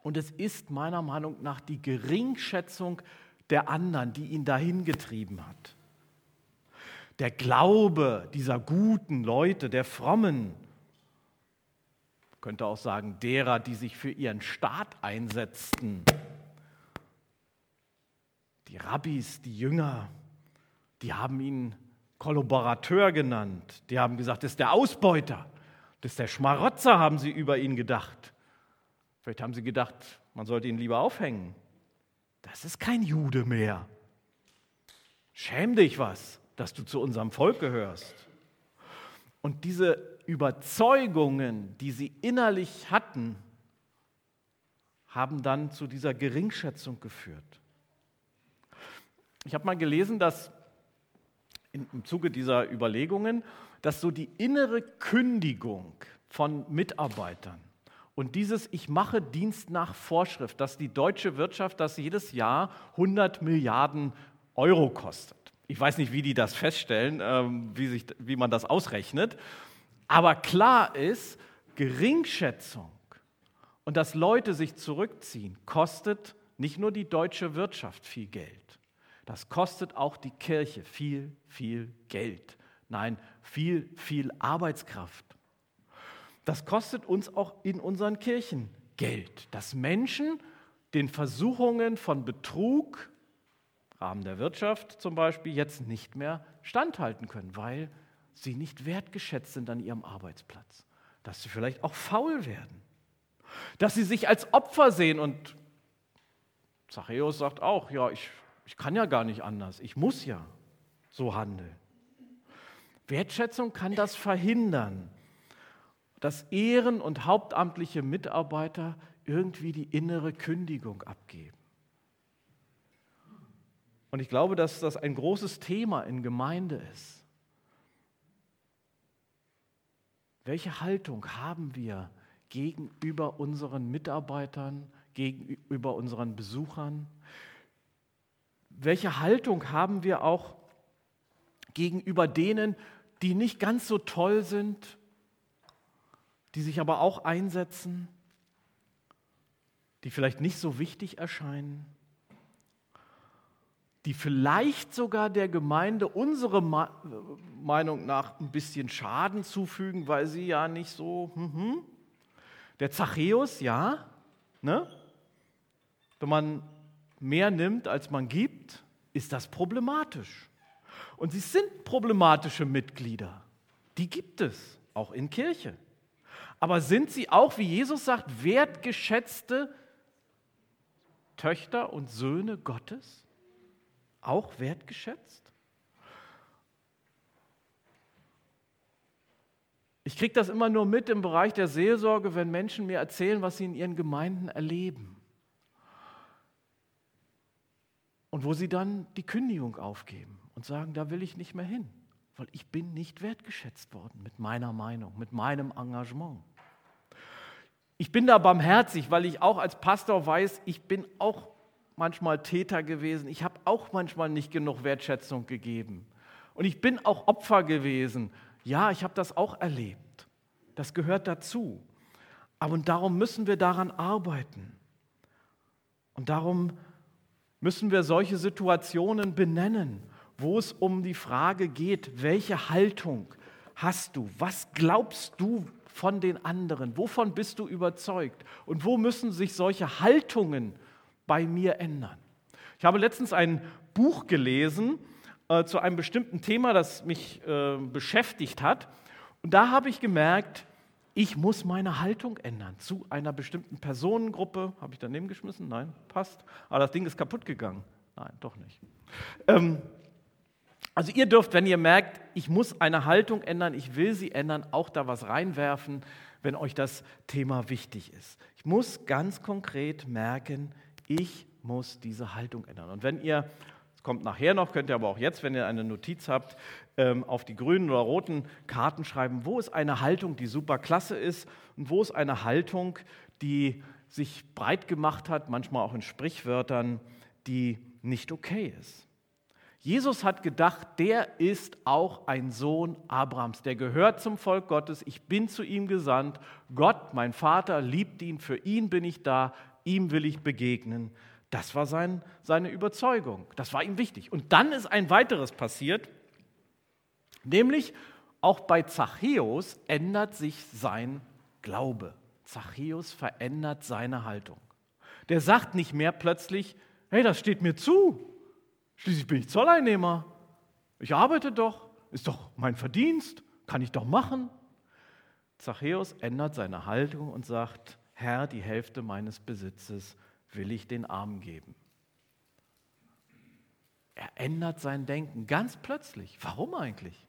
und 0.02 0.18
es 0.18 0.32
ist 0.32 0.72
meiner 0.72 1.02
Meinung 1.02 1.42
nach 1.42 1.62
die 1.62 1.82
Geringschätzung 1.82 3.02
der 3.50 3.70
anderen, 3.70 4.14
die 4.14 4.28
ihn 4.28 4.46
dahin 4.46 4.86
getrieben 4.86 5.46
hat. 5.46 5.76
Der 7.20 7.32
Glaube 7.32 8.30
dieser 8.34 8.60
guten 8.60 9.24
Leute, 9.24 9.70
der 9.70 9.84
frommen, 9.84 10.54
könnte 12.42 12.66
auch 12.66 12.78
sagen, 12.78 13.18
derer, 13.22 13.60
die 13.60 13.76
sich 13.76 13.98
für 13.98 14.12
ihren 14.12 14.42
Staat 14.42 14.96
einsetzten, 15.02 16.04
die 18.68 18.78
Rabbis, 18.78 19.42
die 19.42 19.58
Jünger, 19.58 20.10
die 21.02 21.14
haben 21.14 21.40
ihn 21.40 21.76
Kollaborateur 22.18 23.12
genannt. 23.12 23.84
Die 23.90 24.00
haben 24.00 24.18
gesagt, 24.18 24.44
das 24.44 24.52
ist 24.52 24.60
der 24.60 24.72
Ausbeuter, 24.72 25.46
das 26.02 26.14
ist 26.14 26.20
der 26.20 26.28
Schmarotzer, 26.28 27.00
haben 27.00 27.18
sie 27.18 27.30
über 27.30 27.58
ihn 27.58 27.76
gedacht. 27.76 28.34
Vielleicht 29.22 29.42
haben 29.42 29.54
sie 29.54 29.64
gedacht, 29.64 30.20
man 30.34 30.46
sollte 30.46 30.68
ihn 30.68 30.78
lieber 30.78 31.00
aufhängen 31.00 31.56
das 32.52 32.64
ist 32.64 32.80
kein 32.80 33.04
Jude 33.04 33.46
mehr. 33.46 33.88
Schäm 35.34 35.76
dich 35.76 36.00
was, 36.00 36.40
dass 36.56 36.74
du 36.74 36.84
zu 36.84 37.02
unserem 37.02 37.32
Volk 37.32 37.60
gehörst. 37.60 38.16
Und 39.42 39.64
diese 39.66 40.18
Überzeugungen, 40.26 41.78
die 41.78 41.92
sie 41.92 42.14
innerlich 42.22 42.90
hatten, 42.90 43.36
haben 45.08 45.42
dann 45.42 45.72
zu 45.72 45.88
dieser 45.88 46.14
Geringschätzung 46.14 47.00
geführt. 47.00 47.62
Ich 49.44 49.54
habe 49.54 49.66
mal 49.66 49.78
gelesen, 49.78 50.20
dass 50.20 50.52
im 51.72 52.06
Zuge 52.06 52.32
dieser 52.32 52.72
Überlegungen, 52.72 53.44
dass 53.82 54.02
so 54.02 54.12
die 54.12 54.30
innere 54.38 54.82
Kündigung 54.82 55.94
von 56.30 56.66
Mitarbeitern 56.70 57.60
und 58.18 58.34
dieses 58.34 58.68
Ich 58.72 58.90
mache 58.90 59.22
Dienst 59.22 59.70
nach 59.70 59.94
Vorschrift, 59.94 60.60
dass 60.60 60.76
die 60.80 60.92
deutsche 60.92 61.38
Wirtschaft 61.38 61.80
das 61.80 61.98
jedes 61.98 62.32
Jahr 62.32 62.72
100 62.94 63.44
Milliarden 63.44 64.12
Euro 64.56 64.90
kostet. 64.90 65.38
Ich 65.68 65.80
weiß 65.80 66.00
nicht, 66.00 66.12
wie 66.12 66.24
die 66.24 66.34
das 66.34 66.56
feststellen, 66.56 67.20
ähm, 67.22 67.70
wie, 67.76 67.86
sich, 67.86 68.06
wie 68.18 68.36
man 68.36 68.50
das 68.50 68.66
ausrechnet, 68.66 69.38
aber 70.08 70.34
klar 70.34 70.96
ist, 70.96 71.40
Geringschätzung 71.76 72.90
und 73.84 73.98
dass 73.98 74.16
Leute 74.16 74.56
sich 74.56 74.76
zurückziehen, 74.76 75.56
kostet 75.68 76.34
nicht 76.58 76.80
nur 76.80 76.92
die 76.92 77.08
deutsche 77.08 77.54
Wirtschaft 77.54 78.08
viel 78.08 78.26
Geld, 78.26 78.67
das 79.28 79.50
kostet 79.50 79.96
auch 79.96 80.18
die 80.18 80.32
Kirche 80.32 80.84
viel, 80.84 81.32
viel 81.48 81.94
Geld. 82.10 82.58
Nein, 82.90 83.20
viel, 83.44 83.88
viel 83.96 84.32
Arbeitskraft. 84.40 85.24
Das 86.46 86.66
kostet 86.66 87.06
uns 87.06 87.32
auch 87.36 87.54
in 87.64 87.80
unseren 87.80 88.18
Kirchen 88.18 88.70
Geld, 88.96 89.54
dass 89.54 89.76
Menschen 89.76 90.42
den 90.96 91.10
Versuchungen 91.10 91.98
von 91.98 92.26
Betrug, 92.26 93.12
Rahmen 94.00 94.24
der 94.24 94.40
Wirtschaft 94.40 95.00
zum 95.00 95.14
Beispiel, 95.14 95.54
jetzt 95.54 95.88
nicht 95.88 96.16
mehr 96.16 96.44
standhalten 96.64 97.28
können, 97.28 97.56
weil 97.56 97.92
sie 98.34 98.56
nicht 98.56 98.86
wertgeschätzt 98.86 99.54
sind 99.54 99.70
an 99.70 99.80
ihrem 99.80 100.04
Arbeitsplatz, 100.04 100.88
dass 101.22 101.44
sie 101.44 101.50
vielleicht 101.50 101.84
auch 101.84 101.94
faul 101.94 102.46
werden 102.48 102.82
dass 103.78 103.96
sie 103.96 104.04
sich 104.04 104.28
als 104.28 104.52
Opfer 104.54 104.92
sehen. 104.92 105.20
Und 105.20 105.56
Zachäus 106.90 107.38
sagt 107.38 107.62
auch, 107.62 107.92
ja, 107.92 108.10
ich, 108.10 108.30
ich 108.68 108.76
kann 108.76 108.98
ja 108.98 109.06
gar 109.06 109.24
nicht 109.24 109.46
anders, 109.46 109.80
ich 109.80 109.96
muss 109.96 110.26
ja 110.26 110.46
so 111.10 111.34
handeln. 111.34 111.74
Wertschätzung 113.08 113.72
kann 113.72 113.96
das 113.96 114.14
verhindern, 114.14 115.10
dass 116.20 116.44
Ehren- 116.52 117.00
und 117.00 117.24
hauptamtliche 117.24 118.02
Mitarbeiter 118.02 118.98
irgendwie 119.24 119.72
die 119.72 119.86
innere 119.86 120.34
Kündigung 120.34 121.02
abgeben. 121.04 121.56
Und 124.12 124.20
ich 124.20 124.28
glaube, 124.28 124.58
dass 124.58 124.82
das 124.82 124.98
ein 124.98 125.16
großes 125.16 125.62
Thema 125.62 126.02
in 126.02 126.22
Gemeinde 126.22 126.76
ist. 126.92 127.24
Welche 130.44 130.82
Haltung 130.82 131.26
haben 131.38 131.74
wir 131.74 132.10
gegenüber 132.50 133.40
unseren 133.40 133.90
Mitarbeitern, 133.90 134.92
gegenüber 135.14 135.96
unseren 135.96 136.36
Besuchern? 136.36 137.08
Welche 138.80 139.20
Haltung 139.20 139.72
haben 139.72 140.04
wir 140.04 140.24
auch 140.24 140.56
gegenüber 141.74 142.28
denen, 142.28 142.76
die 143.24 143.34
nicht 143.34 143.60
ganz 143.60 143.88
so 143.88 143.98
toll 143.98 144.44
sind, 144.44 144.98
die 146.54 146.62
sich 146.62 146.80
aber 146.80 147.02
auch 147.02 147.26
einsetzen, 147.26 148.08
die 150.04 150.12
vielleicht 150.12 150.42
nicht 150.42 150.60
so 150.60 150.78
wichtig 150.78 151.18
erscheinen, 151.18 151.86
die 154.06 154.14
vielleicht 154.14 154.94
sogar 154.94 155.30
der 155.30 155.50
Gemeinde 155.50 156.08
unserer 156.08 156.62
Meinung 156.62 158.06
nach 158.06 158.40
ein 158.40 158.52
bisschen 158.52 158.90
Schaden 158.90 159.44
zufügen, 159.44 160.08
weil 160.08 160.28
sie 160.28 160.46
ja 160.46 160.68
nicht 160.68 160.92
so, 160.92 161.32
hm, 161.34 161.54
hm, 161.54 161.86
der 162.80 162.92
Zachäus, 162.92 163.60
ja, 163.60 164.06
ne? 164.62 164.88
wenn 166.20 166.30
man 166.30 166.64
mehr 167.20 167.52
nimmt, 167.52 167.88
als 167.88 168.10
man 168.12 168.28
gibt, 168.28 168.84
ist 169.14 169.34
das 169.34 169.48
problematisch. 169.48 170.50
Und 171.18 171.32
sie 171.32 171.40
sind 171.40 171.84
problematische 171.84 172.66
Mitglieder. 172.66 173.44
Die 173.98 174.10
gibt 174.10 174.42
es, 174.42 174.80
auch 174.94 175.12
in 175.12 175.30
Kirche. 175.30 175.76
Aber 176.60 176.82
sind 176.82 177.12
sie 177.12 177.30
auch, 177.30 177.58
wie 177.58 177.64
Jesus 177.64 178.06
sagt, 178.06 178.44
wertgeschätzte 178.44 179.74
Töchter 181.36 181.94
und 181.94 182.10
Söhne 182.10 182.58
Gottes? 182.58 183.26
Auch 184.22 184.60
wertgeschätzt? 184.60 185.52
Ich 190.04 190.16
kriege 190.16 190.34
das 190.34 190.48
immer 190.48 190.70
nur 190.70 190.86
mit 190.86 191.10
im 191.10 191.22
Bereich 191.22 191.54
der 191.54 191.68
Seelsorge, 191.68 192.34
wenn 192.34 192.50
Menschen 192.50 192.86
mir 192.86 192.98
erzählen, 192.98 193.42
was 193.42 193.58
sie 193.58 193.66
in 193.66 193.76
ihren 193.76 193.98
Gemeinden 193.98 194.48
erleben. 194.48 195.17
Und 198.38 198.44
wo 198.44 198.54
sie 198.54 198.70
dann 198.70 199.08
die 199.18 199.24
Kündigung 199.24 199.78
aufgeben 199.78 200.38
und 200.54 200.64
sagen, 200.64 200.94
da 200.94 201.10
will 201.10 201.24
ich 201.24 201.38
nicht 201.38 201.56
mehr 201.56 201.66
hin, 201.66 201.90
weil 202.36 202.46
ich 202.52 202.68
bin 202.68 202.94
nicht 202.94 203.24
wertgeschätzt 203.24 203.92
worden 203.96 204.22
mit 204.22 204.38
meiner 204.38 204.72
Meinung, 204.72 205.18
mit 205.18 205.32
meinem 205.32 205.74
Engagement. 205.76 206.44
Ich 207.98 208.12
bin 208.12 208.28
da 208.28 208.38
barmherzig, 208.38 209.10
weil 209.10 209.26
ich 209.26 209.42
auch 209.42 209.58
als 209.58 209.80
Pastor 209.80 210.24
weiß, 210.24 210.62
ich 210.66 210.84
bin 210.84 211.08
auch 211.18 211.48
manchmal 211.96 212.44
Täter 212.44 212.84
gewesen. 212.84 213.28
Ich 213.28 213.42
habe 213.42 213.60
auch 213.66 213.92
manchmal 213.92 214.30
nicht 214.30 214.52
genug 214.52 214.84
Wertschätzung 214.84 215.48
gegeben. 215.48 216.06
Und 216.54 216.66
ich 216.66 216.80
bin 216.80 217.04
auch 217.04 217.28
Opfer 217.28 217.64
gewesen 217.64 218.30
ja, 218.68 218.92
ich 218.92 219.04
habe 219.04 219.14
das 219.14 219.36
auch 219.36 219.62
erlebt. 219.62 220.28
Das 220.76 220.94
gehört 220.94 221.26
dazu. 221.26 221.82
Aber 222.60 222.78
darum 222.78 223.18
müssen 223.18 223.48
wir 223.48 223.56
daran 223.56 223.90
arbeiten. 223.92 224.78
Und 226.16 226.28
darum 226.28 226.78
müssen 227.60 227.92
wir 227.92 228.04
solche 228.04 228.38
Situationen 228.38 229.34
benennen, 229.34 230.04
wo 230.38 230.60
es 230.60 230.74
um 230.74 231.04
die 231.04 231.14
Frage 231.14 231.68
geht, 231.68 232.22
welche 232.22 232.70
Haltung 232.70 233.28
hast 233.76 234.16
du? 234.16 234.30
Was 234.38 234.72
glaubst 234.74 235.34
du 235.38 235.66
von 235.86 236.20
den 236.20 236.44
anderen? 236.46 236.96
Wovon 236.96 237.34
bist 237.34 237.60
du 237.60 237.68
überzeugt? 237.68 238.44
Und 238.66 238.86
wo 238.86 238.98
müssen 238.98 239.32
sich 239.32 239.54
solche 239.54 240.00
Haltungen 240.00 240.74
bei 241.26 241.46
mir 241.46 241.80
ändern? 241.80 242.18
Ich 242.78 242.86
habe 242.86 243.00
letztens 243.00 243.34
ein 243.34 243.62
Buch 243.96 244.28
gelesen, 244.28 245.00
äh, 245.50 245.64
zu 245.64 245.80
einem 245.80 245.96
bestimmten 245.96 246.42
Thema, 246.42 246.74
das 246.74 247.04
mich 247.06 247.42
äh, 247.48 247.78
beschäftigt 247.78 248.62
hat. 248.62 248.88
Und 249.42 249.54
da 249.54 249.72
habe 249.72 249.90
ich 249.90 250.00
gemerkt, 250.00 250.67
ich 251.18 251.36
muss 251.36 251.66
meine 251.66 252.00
Haltung 252.00 252.38
ändern 252.38 252.76
zu 252.78 253.08
einer 253.10 253.34
bestimmten 253.34 253.80
Personengruppe. 253.80 254.74
Habe 254.80 254.94
ich 254.94 255.00
daneben 255.00 255.28
geschmissen? 255.28 255.68
Nein, 255.68 255.92
passt. 256.10 256.44
Aber 256.70 256.78
das 256.78 256.92
Ding 256.92 257.08
ist 257.08 257.18
kaputt 257.18 257.44
gegangen. 257.44 257.84
Nein, 258.16 258.30
doch 258.40 258.56
nicht. 258.56 258.80
Ähm, 259.48 259.82
also 260.94 261.12
ihr 261.12 261.26
dürft, 261.26 261.54
wenn 261.54 261.66
ihr 261.66 261.78
merkt, 261.78 262.22
ich 262.36 262.50
muss 262.50 262.80
eine 262.80 263.06
Haltung 263.06 263.42
ändern, 263.42 263.74
ich 263.74 263.96
will 263.96 264.14
sie 264.14 264.32
ändern, 264.32 264.68
auch 264.70 264.90
da 264.90 265.08
was 265.08 265.28
reinwerfen, 265.28 266.04
wenn 266.44 266.54
euch 266.56 266.76
das 266.76 267.04
Thema 267.26 267.68
wichtig 267.68 268.14
ist. 268.14 268.40
Ich 268.56 268.66
muss 268.66 269.08
ganz 269.08 269.42
konkret 269.42 270.08
merken, 270.08 270.72
ich 271.08 271.48
muss 271.64 272.00
diese 272.00 272.36
Haltung 272.36 272.66
ändern. 272.66 272.92
Und 272.92 273.02
wenn 273.02 273.22
ihr 273.22 273.50
kommt 274.04 274.24
nachher 274.24 274.54
noch, 274.54 274.72
könnt 274.72 274.90
ihr 274.90 274.96
aber 274.96 275.08
auch 275.08 275.18
jetzt, 275.18 275.42
wenn 275.42 275.56
ihr 275.56 275.66
eine 275.66 275.84
Notiz 275.84 276.30
habt, 276.30 276.58
ähm, 276.98 277.24
auf 277.24 277.46
die 277.46 277.56
grünen 277.56 277.90
oder 277.90 278.00
roten 278.00 278.44
Karten 278.66 279.06
schreiben, 279.06 279.46
wo 279.46 279.60
ist 279.60 279.70
eine 279.70 280.02
Haltung, 280.02 280.36
die 280.36 280.48
super 280.48 280.80
klasse 280.80 281.16
ist 281.16 281.48
und 281.78 281.90
wo 281.90 282.02
ist 282.02 282.12
eine 282.12 282.44
Haltung, 282.44 283.00
die 283.42 283.84
sich 284.10 284.44
breit 284.56 284.88
gemacht 284.88 285.30
hat, 285.30 285.50
manchmal 285.50 285.84
auch 285.84 285.94
in 285.94 286.02
Sprichwörtern, 286.02 287.00
die 287.46 287.78
nicht 288.02 288.32
okay 288.32 288.74
ist. 288.80 289.08
Jesus 289.80 290.24
hat 290.24 290.44
gedacht, 290.44 290.88
der 290.98 291.40
ist 291.40 291.78
auch 291.86 292.28
ein 292.28 292.52
Sohn 292.52 292.98
Abrahams, 293.08 293.62
der 293.62 293.76
gehört 293.76 294.20
zum 294.20 294.38
Volk 294.38 294.68
Gottes, 294.68 295.04
ich 295.06 295.22
bin 295.22 295.48
zu 295.48 295.64
ihm 295.64 295.88
gesandt, 295.88 296.40
Gott, 296.74 297.14
mein 297.14 297.32
Vater, 297.32 297.80
liebt 297.82 298.22
ihn, 298.22 298.40
für 298.40 298.58
ihn 298.58 298.90
bin 298.90 299.04
ich 299.04 299.24
da, 299.24 299.54
ihm 299.84 300.12
will 300.12 300.26
ich 300.26 300.40
begegnen. 300.40 301.12
Das 301.52 301.76
war 301.76 301.86
sein, 301.86 302.22
seine 302.44 302.70
Überzeugung. 302.70 303.46
Das 303.56 303.72
war 303.72 303.84
ihm 303.84 303.98
wichtig. 303.98 304.32
Und 304.34 304.52
dann 304.52 304.74
ist 304.74 304.88
ein 304.88 305.10
weiteres 305.10 305.54
passiert, 305.54 306.10
nämlich 307.48 307.94
auch 308.42 308.62
bei 308.62 308.84
Zachäus 308.84 309.80
ändert 309.88 310.36
sich 310.36 310.64
sein 310.74 311.22
Glaube. 311.62 312.14
Zachäus 312.44 313.12
verändert 313.12 313.84
seine 313.84 314.24
Haltung. 314.24 314.60
Der 315.30 315.42
sagt 315.42 315.76
nicht 315.76 315.94
mehr 315.94 316.12
plötzlich, 316.12 316.76
hey, 317.10 317.24
das 317.24 317.40
steht 317.40 317.62
mir 317.62 317.76
zu. 317.76 318.34
Schließlich 318.96 319.28
bin 319.28 319.40
ich 319.40 319.50
Zolleinnehmer. 319.50 320.26
Ich 321.00 321.14
arbeite 321.14 321.52
doch, 321.52 321.90
ist 322.12 322.28
doch 322.28 322.50
mein 322.56 322.76
Verdienst, 322.76 323.44
kann 323.66 323.82
ich 323.82 323.92
doch 323.92 324.06
machen. 324.06 324.50
Zachäus 325.58 326.14
ändert 326.14 326.56
seine 326.56 326.86
Haltung 326.86 327.32
und 327.34 327.46
sagt, 327.46 327.98
Herr, 328.14 328.48
die 328.48 328.62
Hälfte 328.62 329.02
meines 329.02 329.40
Besitzes 329.40 330.16
will 330.54 330.72
ich 330.72 330.88
den 330.88 331.06
Armen 331.06 331.42
geben. 331.42 331.76
Er 334.16 334.30
ändert 334.36 334.80
sein 334.80 335.06
Denken 335.06 335.46
ganz 335.46 335.78
plötzlich. 335.78 336.40
Warum 336.42 336.74
eigentlich? 336.74 337.27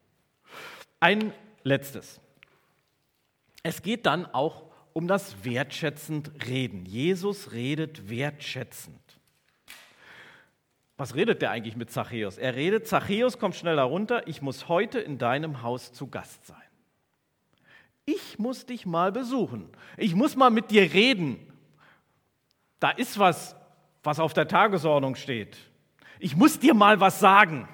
Ein 1.00 1.32
letztes. 1.62 2.20
Es 3.62 3.82
geht 3.82 4.06
dann 4.06 4.26
auch 4.26 4.64
um 4.92 5.06
das 5.06 5.44
wertschätzend 5.44 6.30
reden. 6.46 6.84
Jesus 6.84 7.52
redet 7.52 8.08
wertschätzend. 8.10 9.00
Was 10.96 11.14
redet 11.14 11.42
der 11.42 11.52
eigentlich 11.52 11.76
mit 11.76 11.92
Zachäus? 11.92 12.38
Er 12.38 12.56
redet, 12.56 12.88
Zachäus, 12.88 13.38
komm 13.38 13.52
schnell 13.52 13.76
herunter, 13.76 14.26
ich 14.26 14.42
muss 14.42 14.68
heute 14.68 14.98
in 14.98 15.16
deinem 15.16 15.62
Haus 15.62 15.92
zu 15.92 16.08
Gast 16.08 16.44
sein. 16.46 16.56
Ich 18.04 18.38
muss 18.38 18.66
dich 18.66 18.86
mal 18.86 19.12
besuchen. 19.12 19.68
Ich 19.96 20.14
muss 20.14 20.34
mal 20.34 20.50
mit 20.50 20.72
dir 20.72 20.92
reden. 20.92 21.38
Da 22.80 22.90
ist 22.90 23.18
was, 23.18 23.54
was 24.02 24.18
auf 24.18 24.32
der 24.32 24.48
Tagesordnung 24.48 25.14
steht. 25.14 25.56
Ich 26.18 26.34
muss 26.34 26.58
dir 26.58 26.74
mal 26.74 26.98
was 26.98 27.20
sagen. 27.20 27.68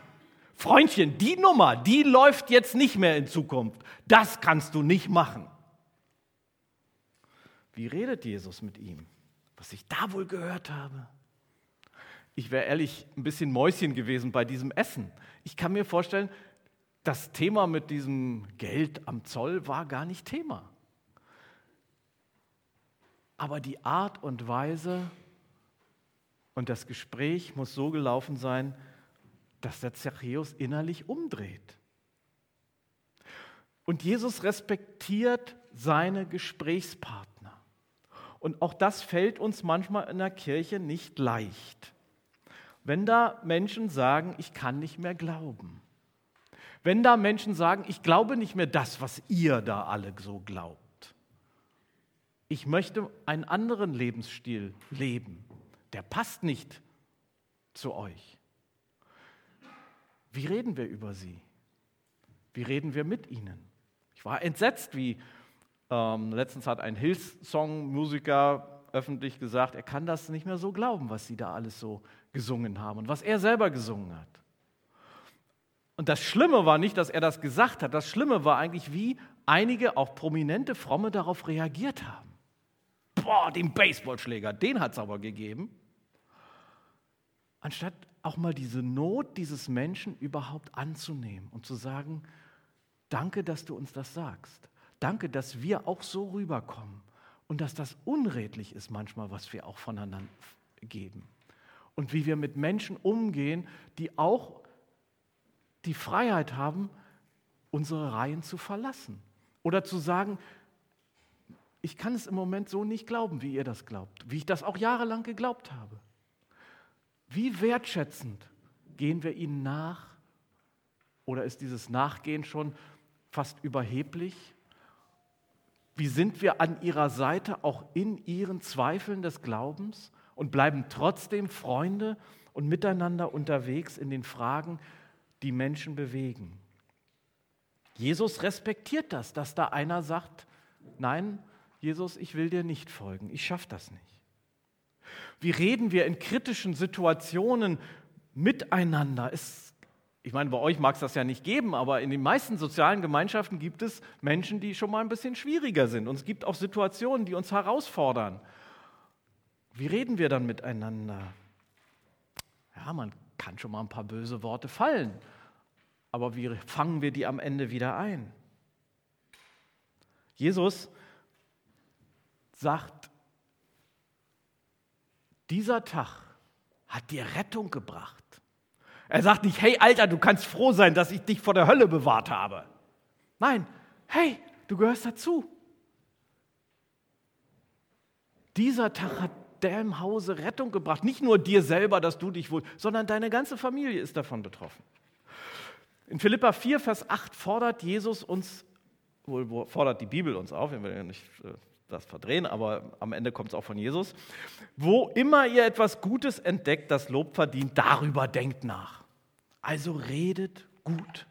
Freundchen, 0.55 1.19
die 1.19 1.37
Nummer, 1.37 1.77
die 1.77 2.03
läuft 2.03 2.51
jetzt 2.51 2.75
nicht 2.75 2.97
mehr 2.97 3.17
in 3.17 3.27
Zukunft. 3.27 3.83
Das 4.07 4.41
kannst 4.41 4.75
du 4.75 4.83
nicht 4.83 5.09
machen. 5.09 5.49
Wie 7.73 7.87
redet 7.87 8.25
Jesus 8.25 8.63
mit 8.63 8.79
ihm? 8.79 9.07
Was 9.57 9.73
ich 9.73 9.87
da 9.89 10.13
wohl 10.13 10.27
gehört 10.27 10.71
habe. 10.71 11.07
Ich 12.37 12.51
wäre 12.51 12.65
ehrlich 12.65 13.07
ein 13.17 13.23
bisschen 13.23 13.53
Mäuschen 13.53 13.95
gewesen 13.95 14.33
bei 14.33 14.45
diesem 14.45 14.71
Essen. 14.73 15.11
Ich 15.45 15.57
kann 15.57 15.73
mir 15.73 15.85
vorstellen, 15.85 16.29
das 17.03 17.33
Thema 17.33 17.67
mit 17.67 17.91
diesem 17.91 18.47
Geld 18.57 19.07
am 19.07 19.25
Zoll 19.25 19.67
war 19.67 19.87
gar 19.87 20.05
nicht 20.05 20.27
Thema. 20.27 20.69
Aber 23.37 23.61
die 23.61 23.85
Art 23.85 24.23
und 24.23 24.49
Weise 24.49 25.11
und 26.55 26.69
das 26.69 26.87
Gespräch 26.87 27.57
muss 27.57 27.75
so 27.75 27.91
gelaufen 27.91 28.37
sein, 28.37 28.75
dass 29.65 29.81
der 29.81 29.95
Zachäus 29.95 30.53
innerlich 30.53 31.09
umdreht. 31.09 31.79
Und 33.85 34.03
Jesus 34.03 34.43
respektiert 34.43 35.57
seine 35.73 36.27
Gesprächspartner. 36.27 37.53
Und 38.41 38.61
auch 38.63 38.75
das 38.75 39.03
fällt 39.03 39.39
uns 39.39 39.63
manchmal 39.63 40.09
in 40.11 40.19
der 40.19 40.31
Kirche 40.31 40.79
nicht 40.79 41.19
leicht. 41.19 41.93
Wenn 42.83 43.07
da 43.07 43.41
Menschen 43.45 43.89
sagen, 43.89 44.35
ich 44.39 44.53
kann 44.53 44.79
nicht 44.79 44.99
mehr 44.99 45.15
glauben. 45.15 45.81
Wenn 46.83 47.03
da 47.03 47.17
Menschen 47.17 47.55
sagen, 47.55 47.85
ich 47.89 48.03
glaube 48.03 48.37
nicht 48.37 48.55
mehr 48.55 48.67
das, 48.67 49.01
was 49.01 49.23
ihr 49.29 49.63
da 49.63 49.85
alle 49.85 50.13
so 50.19 50.41
glaubt. 50.41 51.15
Ich 52.49 52.67
möchte 52.67 53.11
einen 53.25 53.45
anderen 53.45 53.95
Lebensstil 53.95 54.75
leben. 54.91 55.43
Der 55.95 56.03
passt 56.03 56.43
nicht 56.43 56.83
zu 57.73 57.95
euch. 57.95 58.39
Wie 60.35 60.47
reden 60.47 60.77
wir 60.77 60.87
über 60.87 61.15
sie? 61.15 61.41
Wie 62.53 62.63
reden 62.63 62.95
wir 62.95 63.05
mit 63.05 63.31
ihnen? 63.31 63.71
Ich 64.15 64.25
war 64.25 64.43
entsetzt, 64.43 64.97
wie 64.97 65.17
ähm, 65.91 66.33
letztens 66.33 66.67
hat 66.67 66.81
ein 66.81 66.97
Hillsong-Musiker 66.97 68.83
öffentlich 68.93 69.39
gesagt, 69.39 69.75
er 69.75 69.83
kann 69.83 70.07
das 70.07 70.29
nicht 70.29 70.45
mehr 70.45 70.57
so 70.57 70.73
glauben, 70.73 71.09
was 71.09 71.27
sie 71.27 71.37
da 71.37 71.55
alles 71.55 71.79
so 71.79 72.03
gesungen 72.33 72.81
haben 72.81 72.99
und 72.99 73.09
was 73.09 73.23
er 73.23 73.39
selber 73.39 73.71
gesungen 73.71 74.17
hat. 74.19 74.29
Und 75.97 76.09
das 76.09 76.21
Schlimme 76.21 76.67
war 76.67 76.79
nicht, 76.79 76.97
dass 76.97 77.11
er 77.11 77.21
das 77.21 77.41
gesagt 77.41 77.83
hat, 77.85 77.95
das 77.95 78.09
Schlimme 78.09 78.45
war 78.45 78.59
eigentlich, 78.59 78.93
wie 78.93 79.17
einige, 79.47 79.97
auch 79.97 80.17
prominente 80.17 80.75
Fromme, 80.75 81.13
darauf 81.13 81.47
reagiert 81.47 82.05
haben. 82.05 82.31
Boah, 83.15 83.53
den 83.53 83.73
Baseballschläger, 83.73 84.53
den 84.53 84.81
hat 84.81 84.93
es 84.93 84.99
aber 84.99 85.21
gegeben. 85.21 85.71
Anstatt 87.61 87.95
auch 88.25 88.37
mal 88.37 88.55
diese 88.55 88.83
Not 88.83 89.37
dieses 89.37 89.69
Menschen 89.69 90.17
überhaupt 90.19 90.75
anzunehmen 90.75 91.49
und 91.53 91.67
zu 91.67 91.75
sagen, 91.75 92.23
danke, 93.11 93.45
dass 93.45 93.65
du 93.65 93.77
uns 93.77 93.93
das 93.93 94.15
sagst. 94.15 94.69
Danke, 94.99 95.29
dass 95.29 95.61
wir 95.61 95.87
auch 95.87 96.03
so 96.03 96.31
rüberkommen 96.31 97.03
und 97.49 97.61
dass 97.61 97.75
das 97.75 97.97
unredlich 98.05 98.75
ist 98.75 98.91
manchmal, 98.91 99.31
was 99.31 99.53
wir 99.53 99.67
auch 99.67 99.77
voneinander 99.77 100.27
geben 100.81 101.23
und 101.95 102.15
wie 102.15 102.25
wir 102.25 102.37
mit 102.37 102.57
Menschen 102.57 102.97
umgehen, 102.97 103.69
die 103.99 104.17
auch 104.19 104.63
die 105.85 105.95
Freiheit 105.95 106.55
haben, 106.55 106.89
unsere 107.71 108.13
Reihen 108.13 108.43
zu 108.43 108.57
verlassen. 108.57 109.21
Oder 109.63 109.85
zu 109.85 109.99
sagen, 109.99 110.39
ich 111.83 111.99
kann 111.99 112.15
es 112.15 112.27
im 112.27 112.35
Moment 112.35 112.71
so 112.71 112.85
nicht 112.85 113.07
glauben, 113.07 113.43
wie 113.43 113.53
ihr 113.53 113.65
das 113.65 113.85
glaubt, 113.85 114.25
wie 114.31 114.39
ich 114.39 114.47
das 114.47 114.63
auch 114.63 114.79
jahrelang 114.79 115.23
geglaubt 115.23 115.73
habe. 115.73 116.01
Wie 117.35 117.61
wertschätzend 117.61 118.49
gehen 118.97 119.23
wir 119.23 119.35
ihnen 119.35 119.63
nach? 119.63 120.07
Oder 121.27 121.45
ist 121.45 121.61
dieses 121.61 121.89
Nachgehen 121.89 122.45
schon 122.45 122.75
fast 123.31 123.63
überheblich? 123.63 124.35
Wie 125.97 126.09
sind 126.09 126.43
wir 126.43 126.61
an 126.61 126.81
ihrer 126.83 127.11
Seite 127.11 127.65
auch 127.65 127.85
in 127.95 128.25
ihren 128.27 128.61
Zweifeln 128.61 129.23
des 129.23 129.43
Glaubens? 129.43 130.13
und 130.35 130.51
bleiben 130.51 130.87
trotzdem 130.89 131.49
Freunde 131.49 132.17
und 132.53 132.69
miteinander 132.69 133.33
unterwegs 133.33 133.99
in 133.99 134.11
den 134.11 134.23
Fragen, 134.23 134.79
die 135.43 135.53
Menschen 135.53 135.95
bewegen. 135.95 136.59
Jesus 137.97 138.43
respektiert 138.43 139.13
das, 139.13 139.33
dass 139.33 139.55
da 139.55 139.67
einer 139.67 140.03
sagt, 140.03 140.47
nein, 140.99 141.39
Jesus, 141.79 142.17
ich 142.17 142.35
will 142.35 142.51
dir 142.51 142.65
nicht 142.65 142.91
folgen, 142.91 143.31
ich 143.31 143.45
schaffe 143.45 143.69
das 143.69 143.91
nicht. 143.91 144.14
Wie 145.41 145.51
reden 145.51 145.93
wir 145.93 146.07
in 146.07 146.19
kritischen 146.19 146.75
Situationen 146.75 147.79
miteinander? 148.35 149.31
Es, 149.33 149.75
ich 150.23 150.33
meine, 150.33 150.51
bei 150.51 150.59
euch 150.59 150.79
mag 150.79 150.95
es 150.95 151.01
das 151.01 151.15
ja 151.15 151.25
nicht 151.25 151.45
geben, 151.45 151.75
aber 151.75 152.01
in 152.01 152.11
den 152.11 152.23
meisten 152.23 152.59
sozialen 152.59 153.03
Gemeinschaften 153.03 153.59
gibt 153.59 153.83
es 153.83 154.01
Menschen, 154.21 154.61
die 154.61 154.75
schon 154.75 154.91
mal 154.91 155.01
ein 155.01 155.09
bisschen 155.09 155.35
schwieriger 155.37 155.87
sind. 155.87 156.09
Und 156.09 156.17
es 156.17 156.25
gibt 156.25 156.45
auch 156.45 156.55
Situationen, 156.55 157.27
die 157.27 157.35
uns 157.35 157.53
herausfordern. 157.53 158.41
Wie 159.73 159.87
reden 159.87 160.19
wir 160.19 160.29
dann 160.29 160.47
miteinander? 160.47 161.33
Ja, 162.77 162.93
man 162.93 163.13
kann 163.39 163.59
schon 163.59 163.71
mal 163.71 163.81
ein 163.81 163.89
paar 163.89 164.05
böse 164.05 164.43
Worte 164.43 164.69
fallen, 164.69 165.13
aber 166.13 166.37
wie 166.37 166.49
fangen 166.67 167.03
wir 167.03 167.11
die 167.11 167.27
am 167.27 167.41
Ende 167.41 167.71
wieder 167.71 167.97
ein? 167.97 168.33
Jesus 170.37 170.89
sagt, 172.53 173.11
dieser 175.51 175.85
Tag 175.85 176.23
hat 176.89 177.11
dir 177.11 177.27
Rettung 177.37 177.71
gebracht. 177.71 178.25
Er 179.09 179.23
sagt 179.23 179.45
nicht, 179.45 179.61
hey 179.61 179.77
Alter, 179.79 180.07
du 180.07 180.19
kannst 180.19 180.47
froh 180.47 180.73
sein, 180.73 180.95
dass 180.95 181.11
ich 181.11 181.21
dich 181.21 181.41
vor 181.41 181.55
der 181.55 181.67
Hölle 181.67 181.87
bewahrt 181.87 182.31
habe. 182.31 182.65
Nein, 183.39 183.67
hey, 184.07 184.39
du 184.69 184.77
gehörst 184.77 185.05
dazu. 185.05 185.45
Dieser 188.57 188.93
Tag 188.93 189.21
hat 189.21 189.31
deinem 189.61 190.01
Hause 190.01 190.39
Rettung 190.39 190.71
gebracht. 190.71 191.05
Nicht 191.05 191.23
nur 191.23 191.39
dir 191.39 191.63
selber, 191.63 192.01
dass 192.01 192.19
du 192.19 192.31
dich 192.31 192.51
wohl, 192.51 192.63
sondern 192.77 193.07
deine 193.07 193.31
ganze 193.31 193.57
Familie 193.57 194.01
ist 194.01 194.17
davon 194.17 194.43
betroffen. 194.43 194.83
In 196.07 196.21
Philippa 196.21 196.53
4, 196.53 196.81
Vers 196.81 197.09
8 197.09 197.35
fordert 197.35 197.83
Jesus 197.83 198.23
uns, 198.23 198.65
wohl 199.25 199.67
fordert 199.67 200.01
die 200.01 200.07
Bibel 200.07 200.37
uns 200.37 200.53
auf, 200.53 200.71
wir 200.71 200.83
will 200.83 200.95
ja 200.95 201.03
nicht 201.03 201.23
äh, 201.43 201.55
das 201.89 202.05
verdrehen, 202.05 202.47
aber 202.47 202.93
am 203.01 203.13
Ende 203.13 203.33
kommt 203.33 203.51
es 203.51 203.55
auch 203.55 203.65
von 203.65 203.77
Jesus. 203.77 204.15
Wo 204.77 205.09
immer 205.15 205.47
ihr 205.47 205.65
etwas 205.67 206.01
Gutes 206.01 206.39
entdeckt, 206.39 206.91
das 206.91 207.09
Lob 207.09 207.35
verdient, 207.35 207.77
darüber 207.77 208.27
denkt 208.27 208.65
nach. 208.65 209.05
Also 209.61 209.93
redet 209.93 210.67
gut. 210.83 211.27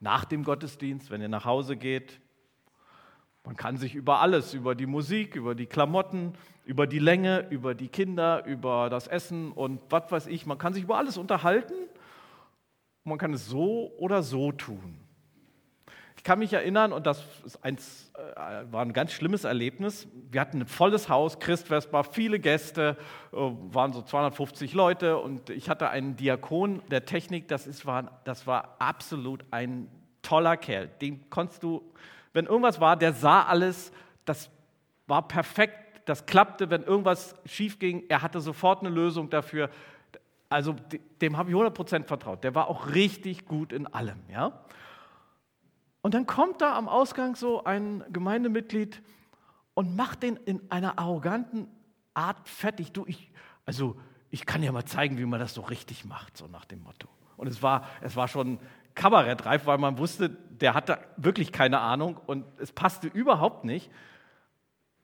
Nach 0.00 0.24
dem 0.24 0.44
Gottesdienst, 0.44 1.10
wenn 1.10 1.20
ihr 1.20 1.28
nach 1.28 1.44
Hause 1.44 1.76
geht, 1.76 2.20
man 3.44 3.56
kann 3.56 3.76
sich 3.76 3.94
über 3.94 4.20
alles, 4.20 4.54
über 4.54 4.74
die 4.74 4.86
Musik, 4.86 5.34
über 5.34 5.54
die 5.54 5.66
Klamotten, 5.66 6.34
über 6.64 6.86
die 6.86 7.00
Länge, 7.00 7.48
über 7.50 7.74
die 7.74 7.88
Kinder, 7.88 8.44
über 8.44 8.88
das 8.88 9.08
Essen 9.08 9.50
und 9.50 9.80
was 9.90 10.10
weiß 10.10 10.26
ich, 10.28 10.46
man 10.46 10.58
kann 10.58 10.74
sich 10.74 10.84
über 10.84 10.96
alles 10.96 11.16
unterhalten. 11.16 11.74
Man 13.04 13.18
kann 13.18 13.34
es 13.34 13.46
so 13.46 13.92
oder 13.98 14.22
so 14.22 14.52
tun. 14.52 14.96
Ich 16.22 16.24
kann 16.24 16.38
mich 16.38 16.52
erinnern, 16.52 16.92
und 16.92 17.04
das 17.04 17.20
eins, 17.62 18.12
äh, 18.14 18.62
war 18.70 18.82
ein 18.82 18.92
ganz 18.92 19.10
schlimmes 19.10 19.42
Erlebnis. 19.42 20.06
Wir 20.30 20.40
hatten 20.40 20.60
ein 20.60 20.66
volles 20.66 21.08
Haus, 21.08 21.40
Christvesper, 21.40 22.04
viele 22.04 22.38
Gäste, 22.38 22.96
äh, 23.32 23.36
waren 23.36 23.92
so 23.92 24.02
250 24.02 24.72
Leute 24.72 25.18
und 25.18 25.50
ich 25.50 25.68
hatte 25.68 25.90
einen 25.90 26.14
Diakon 26.14 26.80
der 26.90 27.04
Technik, 27.06 27.48
das, 27.48 27.66
ist, 27.66 27.86
war, 27.86 28.20
das 28.24 28.46
war 28.46 28.76
absolut 28.78 29.44
ein 29.50 29.88
toller 30.22 30.56
Kerl. 30.56 30.88
Den 31.00 31.28
konntest 31.28 31.64
du 31.64 31.92
wenn 32.32 32.46
irgendwas 32.46 32.80
war, 32.80 32.96
der 32.96 33.12
sah 33.12 33.42
alles, 33.42 33.92
das 34.24 34.50
war 35.06 35.26
perfekt, 35.28 35.74
das 36.06 36.26
klappte, 36.26 36.70
wenn 36.70 36.82
irgendwas 36.82 37.34
schief 37.44 37.78
ging, 37.78 38.04
er 38.08 38.22
hatte 38.22 38.40
sofort 38.40 38.80
eine 38.80 38.90
Lösung 38.90 39.30
dafür. 39.30 39.70
Also 40.48 40.74
dem 41.20 41.36
habe 41.36 41.50
ich 41.50 41.56
100% 41.56 42.04
vertraut. 42.04 42.44
Der 42.44 42.54
war 42.54 42.68
auch 42.68 42.88
richtig 42.88 43.46
gut 43.46 43.72
in 43.72 43.86
allem. 43.86 44.18
Ja? 44.30 44.64
Und 46.02 46.14
dann 46.14 46.26
kommt 46.26 46.60
da 46.60 46.76
am 46.76 46.88
Ausgang 46.88 47.36
so 47.36 47.64
ein 47.64 48.04
Gemeindemitglied 48.12 49.02
und 49.74 49.96
macht 49.96 50.22
den 50.22 50.36
in 50.36 50.70
einer 50.70 50.98
arroganten 50.98 51.68
Art 52.12 52.48
fertig. 52.48 52.92
Du, 52.92 53.04
ich, 53.06 53.30
also 53.64 53.96
ich 54.30 54.44
kann 54.44 54.62
ja 54.62 54.72
mal 54.72 54.84
zeigen, 54.84 55.16
wie 55.18 55.24
man 55.24 55.40
das 55.40 55.54
so 55.54 55.62
richtig 55.62 56.04
macht, 56.04 56.36
so 56.36 56.48
nach 56.48 56.64
dem 56.64 56.82
Motto. 56.82 57.08
Und 57.36 57.46
es 57.46 57.62
war, 57.62 57.88
es 58.00 58.16
war 58.16 58.28
schon 58.28 58.58
kabarettreif, 58.94 59.66
weil 59.66 59.78
man 59.78 59.96
wusste, 59.98 60.28
der 60.28 60.74
hatte 60.74 60.98
wirklich 61.16 61.52
keine 61.52 61.80
Ahnung 61.80 62.18
und 62.26 62.44
es 62.58 62.72
passte 62.72 63.08
überhaupt 63.08 63.64
nicht. 63.64 63.90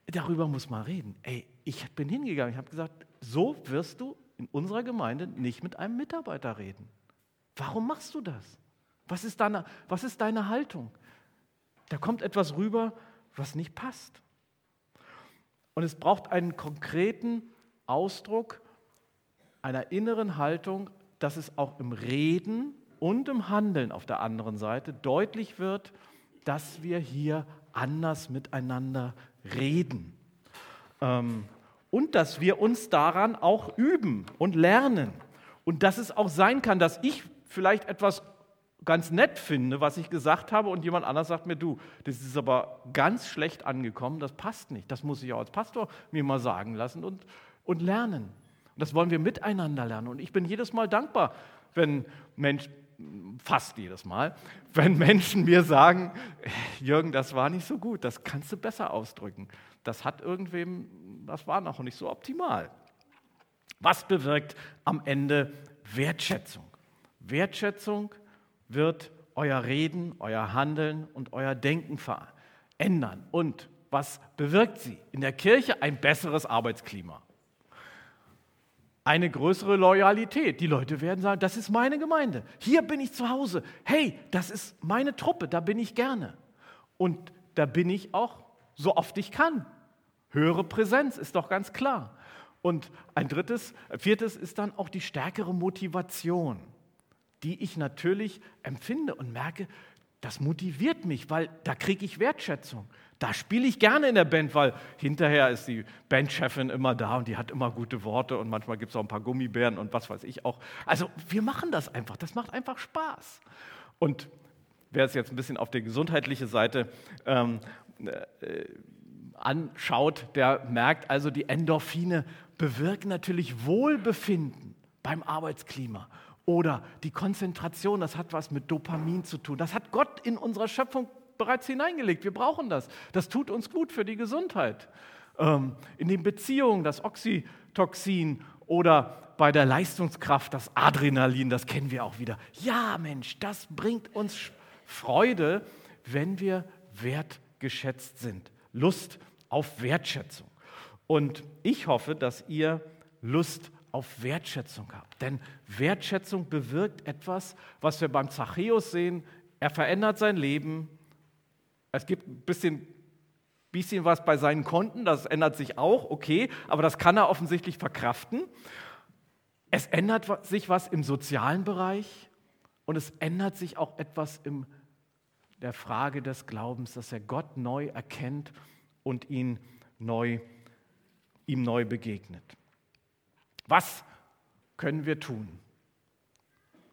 darüber 0.06 0.48
muss 0.48 0.68
man 0.68 0.82
reden. 0.82 1.14
Ey, 1.22 1.46
ich 1.64 1.88
bin 1.94 2.08
hingegangen, 2.08 2.52
ich 2.52 2.58
habe 2.58 2.70
gesagt, 2.70 3.06
so 3.20 3.56
wirst 3.64 4.00
du 4.00 4.16
in 4.36 4.46
unserer 4.52 4.82
Gemeinde 4.82 5.26
nicht 5.26 5.62
mit 5.62 5.78
einem 5.78 5.96
Mitarbeiter 5.96 6.58
reden. 6.58 6.88
Warum 7.56 7.86
machst 7.86 8.14
du 8.14 8.20
das? 8.20 8.58
Was 9.08 9.24
ist 9.24 9.40
deine, 9.40 9.64
was 9.88 10.04
ist 10.04 10.20
deine 10.20 10.48
Haltung? 10.48 10.90
Da 11.88 11.96
kommt 11.96 12.22
etwas 12.22 12.56
rüber, 12.56 12.92
was 13.36 13.54
nicht 13.54 13.74
passt. 13.74 14.20
Und 15.74 15.82
es 15.82 15.94
braucht 15.94 16.30
einen 16.30 16.56
konkreten 16.56 17.42
Ausdruck 17.86 18.60
einer 19.62 19.90
inneren 19.92 20.36
Haltung, 20.36 20.90
dass 21.18 21.36
es 21.36 21.56
auch 21.56 21.80
im 21.80 21.92
Reden 21.92 22.74
und 23.00 23.28
im 23.28 23.48
Handeln 23.48 23.92
auf 23.92 24.06
der 24.06 24.20
anderen 24.20 24.58
Seite 24.58 24.92
deutlich 24.92 25.58
wird, 25.58 25.92
dass 26.44 26.82
wir 26.82 26.98
hier 26.98 27.46
anders 27.72 28.28
miteinander 28.30 29.14
reden. 29.54 30.16
Ähm, 31.00 31.44
und 31.90 32.14
dass 32.14 32.40
wir 32.40 32.60
uns 32.60 32.90
daran 32.90 33.36
auch 33.36 33.78
üben 33.78 34.26
und 34.38 34.54
lernen. 34.54 35.12
Und 35.64 35.82
dass 35.82 35.98
es 35.98 36.14
auch 36.14 36.28
sein 36.28 36.60
kann, 36.60 36.78
dass 36.78 36.98
ich 37.02 37.22
vielleicht 37.46 37.88
etwas 37.88 38.22
ganz 38.88 39.10
nett 39.10 39.38
finde, 39.38 39.82
was 39.82 39.98
ich 39.98 40.08
gesagt 40.08 40.50
habe, 40.50 40.70
und 40.70 40.82
jemand 40.82 41.04
anders 41.04 41.28
sagt 41.28 41.44
mir, 41.44 41.56
du, 41.56 41.78
das 42.04 42.22
ist 42.22 42.38
aber 42.38 42.80
ganz 42.94 43.28
schlecht 43.28 43.66
angekommen, 43.66 44.18
das 44.18 44.32
passt 44.32 44.70
nicht. 44.70 44.90
Das 44.90 45.02
muss 45.02 45.22
ich 45.22 45.30
auch 45.34 45.40
als 45.40 45.50
Pastor 45.50 45.88
mir 46.10 46.24
mal 46.24 46.38
sagen 46.38 46.72
lassen 46.74 47.04
und, 47.04 47.26
und 47.66 47.82
lernen. 47.82 48.22
Und 48.22 48.80
das 48.80 48.94
wollen 48.94 49.10
wir 49.10 49.18
miteinander 49.18 49.84
lernen. 49.84 50.08
Und 50.08 50.20
ich 50.20 50.32
bin 50.32 50.46
jedes 50.46 50.72
Mal 50.72 50.88
dankbar, 50.88 51.34
wenn 51.74 52.06
Menschen, 52.34 52.72
fast 53.44 53.76
jedes 53.76 54.06
Mal, 54.06 54.34
wenn 54.72 54.96
Menschen 54.96 55.44
mir 55.44 55.64
sagen, 55.64 56.10
Jürgen, 56.80 57.12
das 57.12 57.34
war 57.34 57.50
nicht 57.50 57.66
so 57.66 57.76
gut, 57.76 58.04
das 58.04 58.24
kannst 58.24 58.50
du 58.52 58.56
besser 58.56 58.94
ausdrücken. 58.94 59.48
Das 59.84 60.02
hat 60.06 60.22
irgendwem, 60.22 61.26
das 61.26 61.46
war 61.46 61.60
noch 61.60 61.80
nicht 61.80 61.98
so 61.98 62.10
optimal. 62.10 62.70
Was 63.80 64.08
bewirkt 64.08 64.56
am 64.86 65.02
Ende 65.04 65.52
Wertschätzung? 65.94 66.64
Wertschätzung 67.20 68.14
wird 68.68 69.10
euer 69.34 69.64
Reden, 69.64 70.14
euer 70.18 70.52
Handeln 70.52 71.08
und 71.14 71.32
euer 71.32 71.54
Denken 71.54 71.98
verändern. 71.98 73.26
Und 73.30 73.68
was 73.90 74.20
bewirkt 74.36 74.78
sie? 74.78 74.98
In 75.12 75.20
der 75.20 75.32
Kirche 75.32 75.82
ein 75.82 76.00
besseres 76.00 76.44
Arbeitsklima 76.44 77.22
eine 79.08 79.30
größere 79.30 79.76
Loyalität. 79.76 80.60
Die 80.60 80.66
Leute 80.66 81.00
werden 81.00 81.22
sagen, 81.22 81.40
das 81.40 81.56
ist 81.56 81.70
meine 81.70 81.98
Gemeinde. 81.98 82.42
Hier 82.58 82.82
bin 82.82 83.00
ich 83.00 83.14
zu 83.14 83.30
Hause. 83.30 83.62
Hey, 83.82 84.18
das 84.30 84.50
ist 84.50 84.76
meine 84.84 85.16
Truppe, 85.16 85.48
da 85.48 85.60
bin 85.60 85.78
ich 85.78 85.94
gerne. 85.94 86.36
Und 86.98 87.32
da 87.54 87.64
bin 87.64 87.88
ich 87.88 88.12
auch 88.12 88.44
so 88.74 88.96
oft 88.96 89.16
ich 89.16 89.30
kann. 89.30 89.64
Höhere 90.28 90.62
Präsenz 90.62 91.16
ist 91.16 91.36
doch 91.36 91.48
ganz 91.48 91.72
klar. 91.72 92.18
Und 92.60 92.90
ein 93.14 93.28
drittes, 93.28 93.72
viertes 93.96 94.36
ist 94.36 94.58
dann 94.58 94.76
auch 94.76 94.90
die 94.90 95.00
stärkere 95.00 95.54
Motivation, 95.54 96.60
die 97.42 97.62
ich 97.62 97.76
natürlich 97.76 98.40
empfinde 98.62 99.14
und 99.14 99.32
merke, 99.32 99.68
das 100.20 100.40
motiviert 100.40 101.04
mich, 101.04 101.30
weil 101.30 101.48
da 101.64 101.74
kriege 101.74 102.04
ich 102.04 102.18
Wertschätzung. 102.18 102.88
Da 103.20 103.32
spiele 103.34 103.66
ich 103.66 103.78
gerne 103.78 104.08
in 104.08 104.14
der 104.14 104.24
Band, 104.24 104.54
weil 104.54 104.74
hinterher 104.96 105.50
ist 105.50 105.66
die 105.66 105.84
Bandchefin 106.08 106.70
immer 106.70 106.94
da 106.94 107.16
und 107.16 107.28
die 107.28 107.36
hat 107.36 107.50
immer 107.50 107.70
gute 107.70 108.04
Worte 108.04 108.38
und 108.38 108.48
manchmal 108.48 108.78
gibt 108.78 108.90
es 108.90 108.96
auch 108.96 109.00
ein 109.00 109.08
paar 109.08 109.20
Gummibären 109.20 109.78
und 109.78 109.92
was 109.92 110.10
weiß 110.10 110.24
ich 110.24 110.44
auch. 110.44 110.58
Also 110.86 111.10
wir 111.28 111.42
machen 111.42 111.70
das 111.70 111.92
einfach, 111.94 112.16
das 112.16 112.34
macht 112.34 112.52
einfach 112.52 112.78
Spaß. 112.78 113.40
Und 113.98 114.28
wer 114.90 115.04
es 115.04 115.14
jetzt 115.14 115.30
ein 115.30 115.36
bisschen 115.36 115.56
auf 115.56 115.70
die 115.70 115.82
gesundheitliche 115.82 116.46
Seite 116.46 116.88
ähm, 117.26 117.60
äh, 118.04 118.64
anschaut, 119.34 120.26
der 120.34 120.64
merkt 120.68 121.10
also, 121.10 121.30
die 121.30 121.48
Endorphine 121.48 122.24
bewirken 122.56 123.08
natürlich 123.08 123.66
Wohlbefinden 123.66 124.74
beim 125.02 125.22
Arbeitsklima. 125.22 126.08
Oder 126.48 126.82
die 127.02 127.10
Konzentration, 127.10 128.00
das 128.00 128.16
hat 128.16 128.32
was 128.32 128.50
mit 128.50 128.70
Dopamin 128.70 129.22
zu 129.22 129.36
tun. 129.36 129.58
Das 129.58 129.74
hat 129.74 129.90
Gott 129.90 130.20
in 130.20 130.38
unserer 130.38 130.66
Schöpfung 130.66 131.06
bereits 131.36 131.66
hineingelegt. 131.66 132.24
Wir 132.24 132.32
brauchen 132.32 132.70
das. 132.70 132.88
Das 133.12 133.28
tut 133.28 133.50
uns 133.50 133.68
gut 133.68 133.92
für 133.92 134.02
die 134.02 134.16
Gesundheit. 134.16 134.88
Ähm, 135.38 135.76
in 135.98 136.08
den 136.08 136.22
Beziehungen 136.22 136.84
das 136.84 137.04
Oxytoxin 137.04 138.42
oder 138.64 139.34
bei 139.36 139.52
der 139.52 139.66
Leistungskraft 139.66 140.54
das 140.54 140.74
Adrenalin, 140.74 141.50
das 141.50 141.66
kennen 141.66 141.90
wir 141.90 142.02
auch 142.02 142.18
wieder. 142.18 142.38
Ja, 142.54 142.96
Mensch, 142.96 143.38
das 143.40 143.66
bringt 143.68 144.16
uns 144.16 144.50
Freude, 144.86 145.66
wenn 146.06 146.40
wir 146.40 146.64
wertgeschätzt 146.94 148.20
sind. 148.20 148.50
Lust 148.72 149.18
auf 149.50 149.82
Wertschätzung. 149.82 150.48
Und 151.06 151.42
ich 151.62 151.88
hoffe, 151.88 152.14
dass 152.14 152.42
ihr 152.48 152.80
Lust 153.20 153.70
auf 153.92 154.22
Wertschätzung 154.22 154.88
habt. 154.92 155.20
Denn 155.22 155.40
Wertschätzung 155.66 156.48
bewirkt 156.48 157.06
etwas, 157.06 157.56
was 157.80 158.00
wir 158.00 158.08
beim 158.08 158.30
Zachäus 158.30 158.90
sehen. 158.90 159.24
Er 159.60 159.70
verändert 159.70 160.18
sein 160.18 160.36
Leben, 160.36 160.88
es 161.92 162.06
gibt 162.06 162.28
ein 162.28 162.40
bisschen, 162.42 162.86
bisschen 163.72 164.04
was 164.04 164.24
bei 164.24 164.36
seinen 164.36 164.64
Konten, 164.64 165.04
das 165.04 165.26
ändert 165.26 165.56
sich 165.56 165.78
auch, 165.78 166.10
okay, 166.10 166.50
aber 166.68 166.82
das 166.82 166.98
kann 166.98 167.16
er 167.16 167.28
offensichtlich 167.28 167.78
verkraften. 167.78 168.44
Es 169.70 169.86
ändert 169.86 170.46
sich 170.46 170.68
was 170.68 170.88
im 170.88 171.02
sozialen 171.02 171.64
Bereich 171.64 172.30
und 172.84 172.96
es 172.96 173.10
ändert 173.18 173.56
sich 173.56 173.76
auch 173.76 173.98
etwas 173.98 174.38
in 174.44 174.66
der 175.60 175.72
Frage 175.72 176.22
des 176.22 176.46
Glaubens, 176.46 176.94
dass 176.94 177.12
er 177.12 177.20
Gott 177.20 177.56
neu 177.56 177.86
erkennt 177.86 178.52
und 179.02 179.28
ihn 179.28 179.58
neu, 179.98 180.40
ihm 181.46 181.62
neu 181.62 181.84
begegnet. 181.84 182.44
Was 183.68 184.04
können 184.76 185.06
wir 185.06 185.20
tun? 185.20 185.48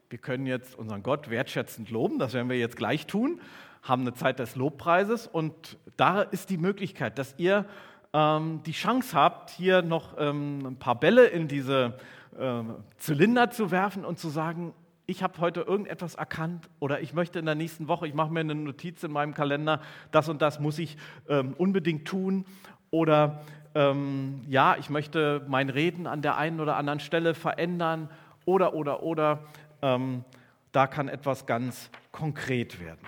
Wir 0.10 0.20
können 0.20 0.46
jetzt 0.46 0.78
unseren 0.78 1.02
Gott 1.02 1.30
wertschätzend 1.30 1.90
loben, 1.90 2.20
das 2.20 2.34
werden 2.34 2.50
wir 2.50 2.60
jetzt 2.60 2.78
gleich 2.78 3.08
tun 3.08 3.42
haben 3.86 4.02
eine 4.02 4.14
Zeit 4.14 4.40
des 4.40 4.56
Lobpreises 4.56 5.28
und 5.28 5.78
da 5.96 6.22
ist 6.22 6.50
die 6.50 6.58
Möglichkeit, 6.58 7.20
dass 7.20 7.36
ihr 7.38 7.66
ähm, 8.14 8.62
die 8.66 8.72
Chance 8.72 9.16
habt, 9.16 9.52
hier 9.52 9.82
noch 9.84 10.16
ähm, 10.18 10.66
ein 10.66 10.80
paar 10.80 11.00
Bälle 11.00 11.28
in 11.28 11.48
diese 11.48 11.98
äh, 12.38 12.64
Zylinder 12.98 13.52
zu 13.52 13.70
werfen 13.72 14.04
und 14.04 14.18
zu 14.18 14.30
sagen, 14.30 14.74
ich 15.06 15.22
habe 15.22 15.40
heute 15.40 15.62
irgendetwas 15.62 16.16
erkannt 16.16 16.68
oder 16.80 17.00
ich 17.02 17.14
möchte 17.14 17.38
in 17.38 17.46
der 17.46 17.54
nächsten 17.54 17.88
Woche, 17.88 18.08
ich 18.08 18.16
mache 18.16 18.34
mir 18.34 18.40
eine 18.40 18.56
Notiz 18.56 19.04
in 19.04 19.12
meinem 19.12 19.36
Kalender, 19.36 19.80
das 20.12 20.30
und 20.30 20.42
das 20.42 20.60
muss 20.60 20.80
ich 20.80 20.98
ähm, 21.30 21.54
unbedingt 21.56 22.08
tun 22.08 22.46
oder 22.90 23.44
ähm, 23.76 24.42
ja, 24.48 24.78
ich 24.78 24.90
möchte 24.90 25.44
mein 25.48 25.70
Reden 25.70 26.08
an 26.08 26.22
der 26.22 26.38
einen 26.38 26.60
oder 26.62 26.78
anderen 26.78 27.00
Stelle 27.02 27.34
verändern 27.34 28.10
oder, 28.46 28.74
oder, 28.74 29.04
oder. 29.04 29.40
Ähm, 29.82 30.24
da 30.72 30.88
kann 30.88 31.08
etwas 31.08 31.46
ganz 31.46 31.90
konkret 32.12 32.80
werden. 32.80 33.00